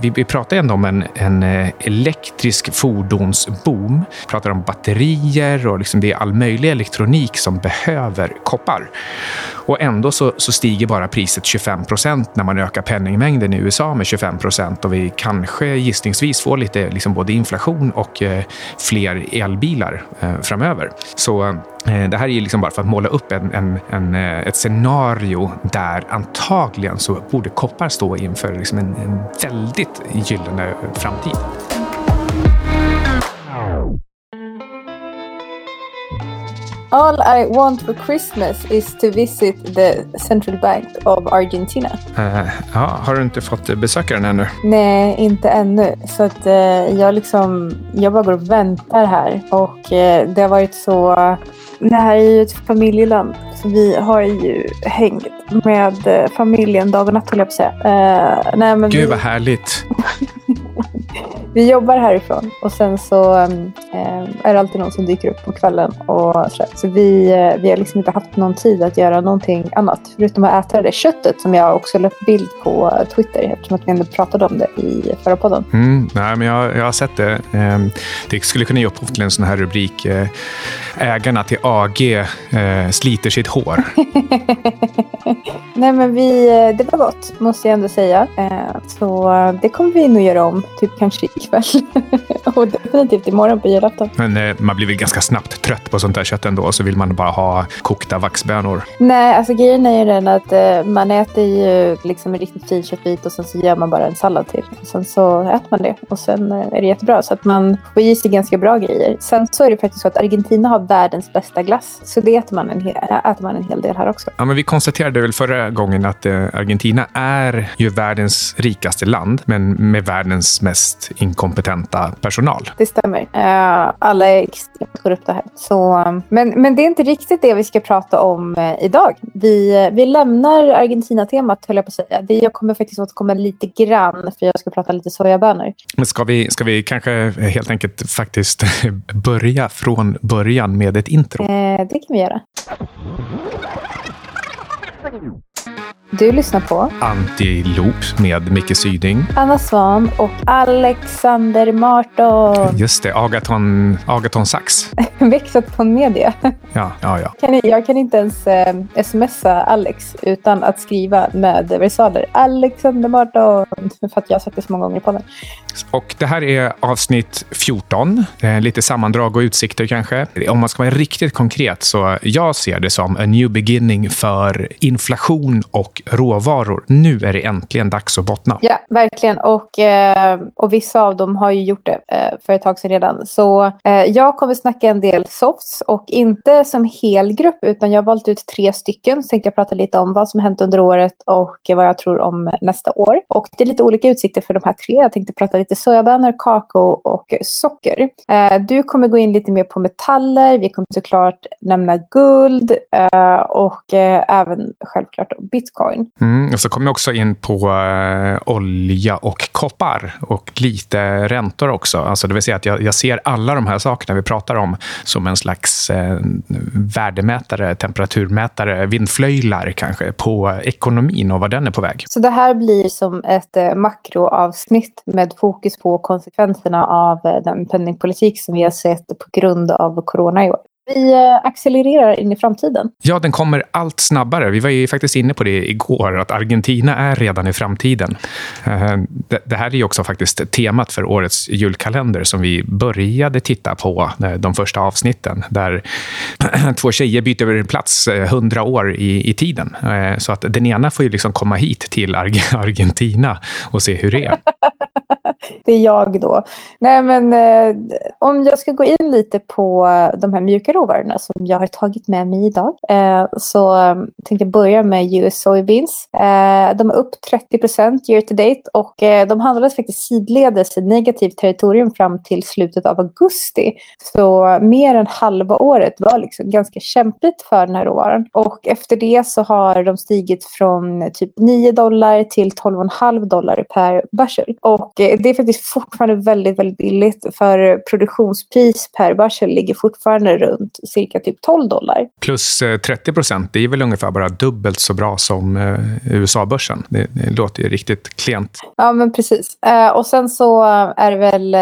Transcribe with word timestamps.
vi, 0.00 0.10
vi 0.10 0.24
pratar 0.24 0.56
ändå 0.56 0.74
om 0.74 0.84
en, 0.84 1.04
en 1.14 1.42
eh, 1.42 1.68
elektrisk 1.78 2.74
fordonsboom. 2.74 4.04
Vi 4.20 4.26
pratar 4.26 4.50
om 4.50 4.62
batterier 4.62 5.66
och 5.66 5.78
liksom 5.78 6.00
det 6.00 6.12
är 6.12 6.16
all 6.16 6.32
möjlig 6.32 6.70
elektronik 6.70 7.38
som 7.38 7.58
behöver 7.58 8.32
koppar. 8.44 8.90
Och 9.66 9.80
ändå 9.80 10.12
så, 10.12 10.32
så 10.36 10.52
stiger 10.52 10.86
bara 10.86 11.08
priset 11.08 11.44
25 11.44 11.84
procent 11.84 12.36
när 12.36 12.44
man 12.44 12.58
ökar 12.58 12.82
penningmängden 12.82 13.52
i 13.52 13.56
USA 13.56 13.94
med 13.94 14.06
25 14.06 14.38
procent 14.38 14.84
och 14.84 14.92
vi 14.92 15.12
kanske 15.16 15.66
gissningsvis 15.66 16.40
får 16.40 16.56
lite 16.56 16.90
liksom 16.90 17.14
både 17.14 17.32
inflation 17.32 17.90
och 17.90 18.22
eh, 18.22 18.44
fler 18.78 19.26
elbilar 19.32 20.02
eh, 20.20 20.40
framöver. 20.40 20.90
Så 21.16 21.48
eh, 21.48 21.54
det 21.84 22.16
här 22.16 22.28
är 22.28 22.40
liksom 22.40 22.60
bara 22.60 22.70
för 22.70 22.82
att 22.82 22.88
måla 22.88 23.08
upp 23.08 23.32
en, 23.32 23.54
en, 23.54 23.78
en, 23.90 24.14
eh, 24.14 24.38
ett 24.38 24.56
scenario 24.56 25.50
där 25.62 26.04
antagligen 26.08 26.98
så 26.98 27.18
borde 27.30 27.50
koppar 27.50 27.88
stå 27.88 28.16
inför 28.16 28.54
liksom 28.54 28.78
en, 28.78 28.94
en 28.94 29.18
väldigt 29.42 30.02
gyllene 30.12 30.74
framtid. 30.94 31.36
All 36.90 37.20
I 37.20 37.46
want 37.46 37.82
for 37.82 37.94
Christmas 38.06 38.70
is 38.70 38.94
to 39.00 39.10
visit 39.10 39.74
the 39.74 40.18
central 40.18 40.58
bank 40.58 40.86
of 41.04 41.32
Argentina. 41.32 41.90
Uh, 42.18 42.48
ja, 42.74 42.98
har 43.00 43.14
du 43.14 43.22
inte 43.22 43.40
fått 43.40 43.74
besöka 43.74 44.14
den 44.14 44.24
ännu? 44.24 44.46
Nej, 44.64 45.14
inte 45.18 45.48
ännu. 45.48 45.94
Så 46.06 46.22
att 46.22 46.46
uh, 46.46 46.52
jag 47.00 47.14
liksom, 47.14 47.72
jag 47.94 48.12
bara 48.12 48.22
går 48.22 48.32
och 48.32 48.50
väntar 48.50 49.06
här. 49.06 49.40
Och 49.50 49.76
uh, 49.76 50.34
det 50.34 50.42
har 50.42 50.48
varit 50.48 50.74
så... 50.74 51.16
Det 51.78 51.94
här 51.94 52.16
är 52.16 52.30
ju 52.30 52.42
ett 52.42 52.52
familjeland. 52.52 53.34
Så 53.62 53.68
vi 53.68 53.96
har 53.96 54.22
ju 54.22 54.66
hängt 54.82 55.26
med 55.64 56.28
familjen 56.36 56.90
dag 56.90 57.06
och 57.06 57.14
natt, 57.14 57.30
höll 57.30 57.38
jag 57.38 57.48
på 57.48 57.50
att 57.50 57.80
säga. 57.82 58.52
nej, 58.56 58.76
men 58.76 58.90
Gud, 58.90 59.00
vi... 59.00 59.06
vad 59.06 59.18
härligt. 59.18 59.84
vi 61.54 61.70
jobbar 61.70 61.98
härifrån 61.98 62.50
och 62.62 62.72
sen 62.72 62.98
så 62.98 63.34
eh, 63.34 63.48
är 64.42 64.54
det 64.54 64.60
alltid 64.60 64.80
någon 64.80 64.92
som 64.92 65.06
dyker 65.06 65.30
upp 65.30 65.44
på 65.44 65.52
kvällen. 65.52 65.92
Och 66.06 66.52
så 66.52 66.64
så 66.74 66.88
vi, 66.88 67.30
eh, 67.30 67.62
vi 67.62 67.70
har 67.70 67.76
liksom 67.76 67.98
inte 67.98 68.10
haft 68.10 68.36
någon 68.36 68.54
tid 68.54 68.82
att 68.82 68.98
göra 68.98 69.20
någonting 69.20 69.64
annat 69.72 70.00
förutom 70.16 70.44
att 70.44 70.66
äta 70.66 70.82
det 70.82 70.92
köttet 70.92 71.40
som 71.40 71.54
jag 71.54 71.76
också 71.76 71.98
lagt 71.98 72.26
bild 72.26 72.48
på 72.62 73.04
Twitter 73.14 73.42
eftersom 73.42 73.74
att 73.74 73.86
vi 73.86 73.90
ändå 73.90 74.04
pratade 74.04 74.46
om 74.46 74.58
det 74.58 74.68
i 74.76 75.14
förra 75.24 75.36
podden. 75.36 75.64
Mm, 75.72 76.08
nej, 76.14 76.36
men 76.36 76.46
jag, 76.46 76.76
jag 76.76 76.84
har 76.84 76.92
sett 76.92 77.16
det. 77.16 77.40
Ehm, 77.52 77.90
det 78.30 78.44
skulle 78.44 78.64
kunna 78.64 78.80
ge 78.80 78.86
upphov 78.86 79.06
till 79.06 79.22
en 79.22 79.30
sån 79.30 79.44
här 79.44 79.56
rubrik. 79.56 80.04
Eh, 80.04 80.26
ägarna 80.98 81.44
till 81.44 81.58
AG 81.62 82.12
eh, 82.50 82.90
sliter 82.90 83.30
sitt 83.30 83.46
hår. 83.46 83.84
nej, 85.74 85.92
men 85.92 86.14
vi, 86.14 86.46
det 86.78 86.92
var 86.92 86.98
gott 86.98 87.40
måste 87.40 87.68
jag 87.68 87.72
ändå 87.74 87.88
säga. 87.88 88.26
Så 88.86 89.30
det 89.62 89.68
kommer 89.68 89.92
vi 89.92 90.08
nog 90.08 90.22
göra 90.22 90.44
om, 90.44 90.62
typ 90.80 90.90
kanske 90.98 91.26
ikväll. 91.44 91.62
och 92.54 92.68
definitivt 92.68 93.28
imorgon 93.28 93.60
på 93.60 93.68
julafton. 93.68 94.10
Men 94.16 94.36
eh, 94.36 94.56
man 94.58 94.76
blir 94.76 94.86
väl 94.86 94.96
ganska 94.96 95.20
snabbt 95.20 95.62
trött 95.62 95.90
på 95.90 95.98
sånt 95.98 96.14
där 96.14 96.24
kött 96.24 96.46
ändå, 96.46 96.72
så 96.72 96.82
vill 96.82 96.96
man 96.96 97.14
bara 97.14 97.30
ha 97.30 97.66
kokta 97.82 98.18
vaxbönor. 98.18 98.82
Nej, 98.98 99.34
alltså 99.34 99.54
grejen 99.54 99.86
är 99.86 99.98
ju 99.98 100.04
den 100.04 100.28
att 100.28 100.52
eh, 100.52 100.84
man 100.84 101.10
äter 101.10 101.44
ju 101.44 101.96
liksom 102.04 102.34
en 102.34 102.40
riktigt 102.40 102.68
fin 102.68 102.82
köttbit 102.82 103.26
och 103.26 103.32
sen 103.32 103.44
så 103.44 103.58
gör 103.58 103.76
man 103.76 103.90
bara 103.90 104.06
en 104.06 104.14
sallad 104.14 104.48
till. 104.48 104.64
Och 104.80 104.86
sen 104.86 105.04
så 105.04 105.40
äter 105.42 105.66
man 105.68 105.82
det 105.82 105.94
och 106.08 106.18
sen 106.18 106.52
eh, 106.52 106.58
är 106.58 106.80
det 106.80 106.86
jättebra. 106.86 107.22
Så 107.22 107.34
att 107.34 107.44
man 107.44 107.76
får 107.94 108.02
i 108.02 108.16
sig 108.16 108.30
ganska 108.30 108.58
bra 108.58 108.78
grejer. 108.78 109.16
Sen 109.20 109.46
så 109.46 109.64
är 109.64 109.70
det 109.70 109.76
faktiskt 109.76 110.02
så 110.02 110.08
att 110.08 110.16
Argentina 110.16 110.68
har 110.68 110.78
världens 110.78 111.32
bästa 111.32 111.62
glass. 111.62 112.00
Så 112.04 112.20
det 112.20 112.36
äter 112.36 112.56
man 112.56 112.70
en, 112.70 112.80
hel, 112.80 112.96
äter 113.24 113.42
man 113.42 113.56
en 113.56 113.64
hel 113.64 113.80
del 113.80 113.96
här 113.96 114.08
också. 114.08 114.30
Ja, 114.36 114.44
men 114.44 114.56
vi 114.56 114.62
konstaterade 114.62 115.20
väl 115.20 115.32
förra 115.32 115.70
gången 115.70 116.04
att 116.04 116.26
eh, 116.26 116.44
Argentina 116.52 117.06
är 117.12 117.72
ju 117.76 117.88
världens 117.88 118.54
rikaste 118.58 119.06
land, 119.06 119.42
men 119.44 119.90
med 119.90 120.04
världens 120.04 120.62
mest 120.62 121.12
inkompetenta 121.34 122.12
personal. 122.20 122.70
Det 122.78 122.86
stämmer. 122.86 123.20
Uh, 123.20 123.94
alla 123.98 124.26
är 124.26 124.42
extremt 124.42 125.02
korrupta 125.02 125.32
här. 125.32 125.42
Så, 125.54 125.98
um, 125.98 126.22
men, 126.28 126.62
men 126.62 126.76
det 126.76 126.82
är 126.82 126.86
inte 126.86 127.02
riktigt 127.02 127.42
det 127.42 127.54
vi 127.54 127.64
ska 127.64 127.80
prata 127.80 128.20
om 128.20 128.58
uh, 128.58 128.84
idag. 128.84 129.16
Vi, 129.34 129.86
uh, 129.86 129.94
vi 129.94 130.06
lämnar 130.06 130.68
Argentina-temat, 130.68 131.64
höll 131.66 131.76
jag 131.76 131.84
på 131.84 131.88
att 131.88 131.94
säga. 131.94 132.22
Det, 132.22 132.34
jag 132.34 132.52
kommer 132.52 132.74
faktiskt 132.74 133.00
återkomma 133.00 133.34
lite 133.34 133.66
grann, 133.66 134.32
för 134.38 134.46
jag 134.46 134.58
ska 134.60 134.70
prata 134.70 134.92
lite 134.92 135.10
sojabönor. 135.10 135.72
Men 135.96 136.06
ska 136.06 136.24
vi, 136.24 136.50
ska 136.50 136.64
vi 136.64 136.82
kanske 136.82 137.30
helt 137.38 137.70
enkelt 137.70 138.10
faktiskt 138.10 138.62
börja 139.24 139.68
från 139.68 140.18
början 140.22 140.78
med 140.78 140.96
ett 140.96 141.08
intro? 141.08 141.46
det 141.46 141.98
kan 142.06 142.08
vi 142.08 142.18
göra. 142.18 142.40
Du 146.18 146.32
lyssnar 146.32 146.60
på 146.60 146.90
Antiloop 147.00 148.18
med 148.18 148.52
Micke 148.52 148.76
Syding, 148.76 149.24
Anna 149.36 149.58
Svan 149.58 150.10
och 150.18 150.30
Alexander 150.46 151.72
Marton. 151.72 152.76
Just 152.76 153.02
det, 153.02 153.14
Agaton, 153.14 153.98
Agaton 154.06 154.46
Sax. 154.46 154.90
Vexaton 155.18 155.94
Media. 155.94 156.32
Ja, 156.72 156.92
ja, 157.00 157.20
ja. 157.20 157.34
Kan, 157.40 157.60
jag 157.64 157.86
kan 157.86 157.96
inte 157.96 158.16
ens 158.16 158.46
eh, 158.46 158.74
smsa 159.04 159.62
Alex 159.62 160.16
utan 160.22 160.64
att 160.64 160.80
skriva 160.80 161.28
med 161.32 161.68
versaler. 161.68 162.26
Alexander 162.32 163.08
Marton. 163.08 163.66
För 164.00 164.18
att 164.20 164.30
jag 164.30 164.34
har 164.34 164.40
sagt 164.40 164.56
det 164.56 164.62
så 164.62 164.72
många 164.72 164.84
gånger 164.84 165.00
på 165.00 165.12
den. 165.12 165.22
Och 165.90 166.14
det 166.18 166.26
här 166.26 166.42
är 166.42 166.72
avsnitt 166.80 167.46
14. 167.50 168.24
Lite 168.60 168.82
sammandrag 168.82 169.36
och 169.36 169.40
utsikter 169.40 169.86
kanske. 169.86 170.26
Om 170.48 170.58
man 170.58 170.68
ska 170.68 170.82
vara 170.82 170.94
riktigt 170.94 171.32
konkret 171.32 171.82
så 171.82 172.18
jag 172.22 172.56
ser 172.56 172.80
det 172.80 172.90
som 172.90 173.16
en 173.16 173.30
new 173.30 173.50
beginning 173.50 174.10
för 174.10 174.68
inflation 174.80 175.62
och 175.70 176.02
råvaror. 176.06 176.84
Nu 176.86 177.16
är 177.16 177.32
det 177.32 177.46
äntligen 177.46 177.90
dags 177.90 178.18
att 178.18 178.24
bottna. 178.24 178.58
Ja, 178.62 178.78
verkligen. 178.90 179.38
Och, 179.38 179.78
eh, 179.78 180.40
och 180.54 180.72
vissa 180.72 181.02
av 181.02 181.16
dem 181.16 181.36
har 181.36 181.50
ju 181.50 181.62
gjort 181.62 181.86
det 181.86 182.00
eh, 182.08 182.38
för 182.46 182.52
ett 182.52 182.62
tag 182.62 182.78
sedan 182.78 182.90
redan. 182.90 183.26
Så 183.26 183.72
eh, 183.84 184.04
jag 184.04 184.36
kommer 184.36 184.54
snacka 184.54 184.88
en 184.88 185.00
del 185.00 185.26
softs 185.26 185.80
och 185.86 186.04
inte 186.06 186.64
som 186.64 186.90
helgrupp 187.02 187.58
utan 187.62 187.92
jag 187.92 188.02
har 188.02 188.06
valt 188.06 188.28
ut 188.28 188.46
tre 188.46 188.72
stycken. 188.72 189.22
Så 189.22 189.28
tänkte 189.28 189.46
jag 189.46 189.54
prata 189.54 189.74
lite 189.74 189.98
om 189.98 190.12
vad 190.12 190.28
som 190.28 190.40
hänt 190.40 190.60
under 190.60 190.80
året 190.80 191.14
och 191.26 191.56
vad 191.68 191.86
jag 191.86 191.98
tror 191.98 192.20
om 192.20 192.50
nästa 192.60 192.92
år. 192.92 193.20
Och 193.28 193.48
det 193.58 193.64
är 193.64 193.68
lite 193.68 193.82
olika 193.82 194.08
utsikter 194.08 194.40
för 194.40 194.54
de 194.54 194.60
här 194.64 194.72
tre. 194.72 194.94
Jag 194.94 195.12
tänkte 195.12 195.32
prata 195.32 195.58
lite 195.64 195.76
sojabönor, 195.76 196.34
kakao 196.38 197.00
och 197.04 197.34
socker. 197.42 198.08
Du 198.60 198.82
kommer 198.82 199.08
gå 199.08 199.18
in 199.18 199.32
lite 199.32 199.52
mer 199.52 199.64
på 199.64 199.80
metaller. 199.80 200.58
Vi 200.58 200.68
kommer 200.68 200.86
såklart 200.94 201.46
nämna 201.60 201.96
guld 201.96 202.72
och 203.48 203.94
även 204.28 204.72
självklart 204.84 205.32
bitcoin. 205.38 206.10
Mm, 206.20 206.52
och 206.52 206.60
så 206.60 206.68
kommer 206.68 206.86
jag 206.86 206.90
också 206.90 207.12
in 207.12 207.34
på 207.34 207.54
eh, 207.54 208.38
olja 208.46 209.16
och 209.16 209.48
koppar 209.52 210.14
och 210.20 210.52
lite 210.60 211.28
räntor 211.28 211.68
också. 211.68 211.98
Alltså 211.98 212.28
det 212.28 212.34
vill 212.34 212.42
säga 212.42 212.56
att 212.56 212.66
jag, 212.66 212.82
jag, 212.82 212.94
ser 212.94 213.20
alla 213.24 213.54
de 213.54 213.66
här 213.66 213.78
sakerna 213.78 214.16
vi 214.16 214.22
pratar 214.22 214.54
om 214.54 214.76
som 215.04 215.26
en 215.26 215.36
slags 215.36 215.90
eh, 215.90 216.18
värdemätare, 216.94 217.74
temperaturmätare, 217.74 218.86
vindflöjlar 218.86 219.72
kanske 219.72 220.12
på 220.12 220.58
ekonomin 220.62 221.30
och 221.30 221.40
var 221.40 221.48
den 221.48 221.66
är 221.66 221.70
på 221.70 221.80
väg. 221.80 222.04
Så 222.08 222.20
det 222.20 222.30
här 222.30 222.54
blir 222.54 222.88
som 222.88 223.24
ett 223.24 223.56
eh, 223.56 223.74
makroavsnitt 223.74 225.02
med 225.06 225.32
fokus 225.38 225.53
på 225.82 225.98
konsekvenserna 225.98 226.86
av 226.86 227.18
eh, 227.24 227.42
den 227.44 227.66
penningpolitik 227.66 228.40
som 228.40 228.54
vi 228.54 228.62
har 228.62 228.70
sett 228.70 229.06
på 229.06 229.26
grund 229.32 229.70
av 229.70 230.02
corona 230.04 230.44
i 230.44 230.50
år 230.50 230.60
vi 230.86 231.12
eh, 231.12 231.46
accelererar 231.46 232.20
in 232.20 232.32
i 232.32 232.36
framtiden. 232.36 232.90
Ja, 233.02 233.18
den 233.18 233.32
kommer 233.32 233.62
allt 233.70 234.00
snabbare. 234.00 234.50
Vi 234.50 234.60
var 234.60 234.70
ju 234.70 234.86
faktiskt 234.86 235.16
inne 235.16 235.34
på 235.34 235.44
det 235.44 235.70
igår, 235.70 236.18
att 236.18 236.30
Argentina 236.30 236.96
är 236.96 237.16
redan 237.16 237.46
i 237.46 237.52
framtiden. 237.52 238.16
Eh, 238.64 238.96
det 239.44 239.56
här 239.56 239.66
är 239.66 239.74
ju 239.74 239.84
också 239.84 240.04
faktiskt 240.04 240.50
temat 240.50 240.92
för 240.92 241.04
årets 241.04 241.48
julkalender 241.48 242.24
som 242.24 242.40
vi 242.40 242.62
började 242.62 243.40
titta 243.40 243.74
på 243.74 244.10
de 244.38 244.54
första 244.54 244.80
avsnitten, 244.80 245.44
där 245.48 245.82
två 246.76 246.92
tjejer 246.92 247.20
byter 247.22 247.62
plats 247.62 248.08
hundra 248.30 248.62
år 248.62 248.94
i, 248.94 249.30
i 249.30 249.34
tiden. 249.34 249.76
Så 250.18 250.32
att 250.32 250.44
den 250.48 250.66
ena 250.66 250.90
får 250.90 251.04
ju 251.04 251.10
liksom 251.10 251.32
komma 251.32 251.56
hit 251.56 251.80
till 251.80 252.14
Argentina 252.54 253.40
och 253.70 253.82
se 253.82 253.94
hur 253.94 254.10
det 254.10 254.24
är. 254.24 254.38
det 255.64 255.72
är 255.72 255.80
jag 255.80 256.20
då. 256.20 256.42
Nej, 256.78 257.02
men 257.02 257.32
eh, 257.32 257.76
om 258.18 258.44
jag 258.44 258.58
ska 258.58 258.72
gå 258.72 258.84
in 258.84 259.10
lite 259.10 259.38
på 259.38 259.86
de 260.18 260.32
här 260.32 260.40
mjuka 260.40 260.72
råvarorna 260.72 261.18
som 261.18 261.46
jag 261.46 261.58
har 261.58 261.66
tagit 261.66 262.08
med 262.08 262.28
mig 262.28 262.46
idag. 262.46 262.76
Eh, 262.88 263.26
så 263.36 263.76
eh, 263.76 263.94
tänkte 264.24 264.44
jag 264.44 264.50
börja 264.50 264.82
med 264.82 265.14
US 265.14 265.40
soybeans. 265.40 266.08
Eh, 266.12 266.76
de 266.76 266.90
är 266.90 266.94
upp 266.94 267.20
30 267.30 267.58
procent 267.58 268.08
year 268.08 268.20
to 268.20 268.34
date 268.34 268.62
och 268.72 269.02
eh, 269.02 269.26
de 269.26 269.40
handlades 269.40 269.76
faktiskt 269.76 270.06
sidledes 270.06 270.78
i 270.78 270.80
negativt 270.80 271.36
territorium 271.36 271.90
fram 271.90 272.22
till 272.22 272.42
slutet 272.42 272.86
av 272.86 273.00
augusti. 273.00 273.72
Så 274.12 274.58
mer 274.62 274.94
än 274.94 275.06
halva 275.06 275.56
året 275.56 275.94
var 275.98 276.18
liksom 276.18 276.50
ganska 276.50 276.80
kämpigt 276.80 277.42
för 277.42 277.66
den 277.66 277.76
här 277.76 277.84
råvaran. 277.84 278.26
Och 278.32 278.66
efter 278.66 278.96
det 278.96 279.26
så 279.26 279.42
har 279.42 279.84
de 279.84 279.96
stigit 279.96 280.44
från 280.44 281.10
typ 281.14 281.32
9 281.38 281.72
dollar 281.72 282.24
till 282.24 282.50
12,5 282.50 283.24
dollar 283.24 283.64
per 283.74 284.04
bushel. 284.12 284.56
Och 284.60 285.00
eh, 285.00 285.18
det 285.18 285.33
är 285.34 285.36
faktiskt 285.36 285.64
fortfarande 285.64 286.24
väldigt, 286.24 286.58
väldigt 286.58 286.78
billigt. 286.78 287.26
För 287.34 287.78
produktionspris 287.90 288.90
per 288.96 289.14
varsel 289.14 289.48
ligger 289.50 289.74
fortfarande 289.74 290.36
runt 290.36 290.78
cirka 290.88 291.20
typ 291.20 291.40
12 291.40 291.68
dollar. 291.68 292.08
Plus 292.20 292.58
30 292.58 293.10
eh, 293.10 293.14
procent, 293.14 293.52
det 293.52 293.64
är 293.64 293.68
väl 293.68 293.82
ungefär 293.82 294.10
bara 294.10 294.28
dubbelt 294.28 294.80
så 294.80 294.94
bra 294.94 295.16
som 295.16 295.56
eh, 295.56 296.14
USA-börsen. 296.14 296.82
Det, 296.88 297.06
det, 297.12 297.30
låter 297.30 297.62
ju 297.62 297.68
riktigt 297.68 298.16
klent. 298.16 298.60
Ja, 298.76 298.92
men 298.92 299.12
precis. 299.12 299.62
Eh, 299.66 299.88
och 299.88 300.06
sen 300.06 300.28
så 300.28 300.62
är 300.96 301.10
det 301.10 301.16
väl... 301.16 301.56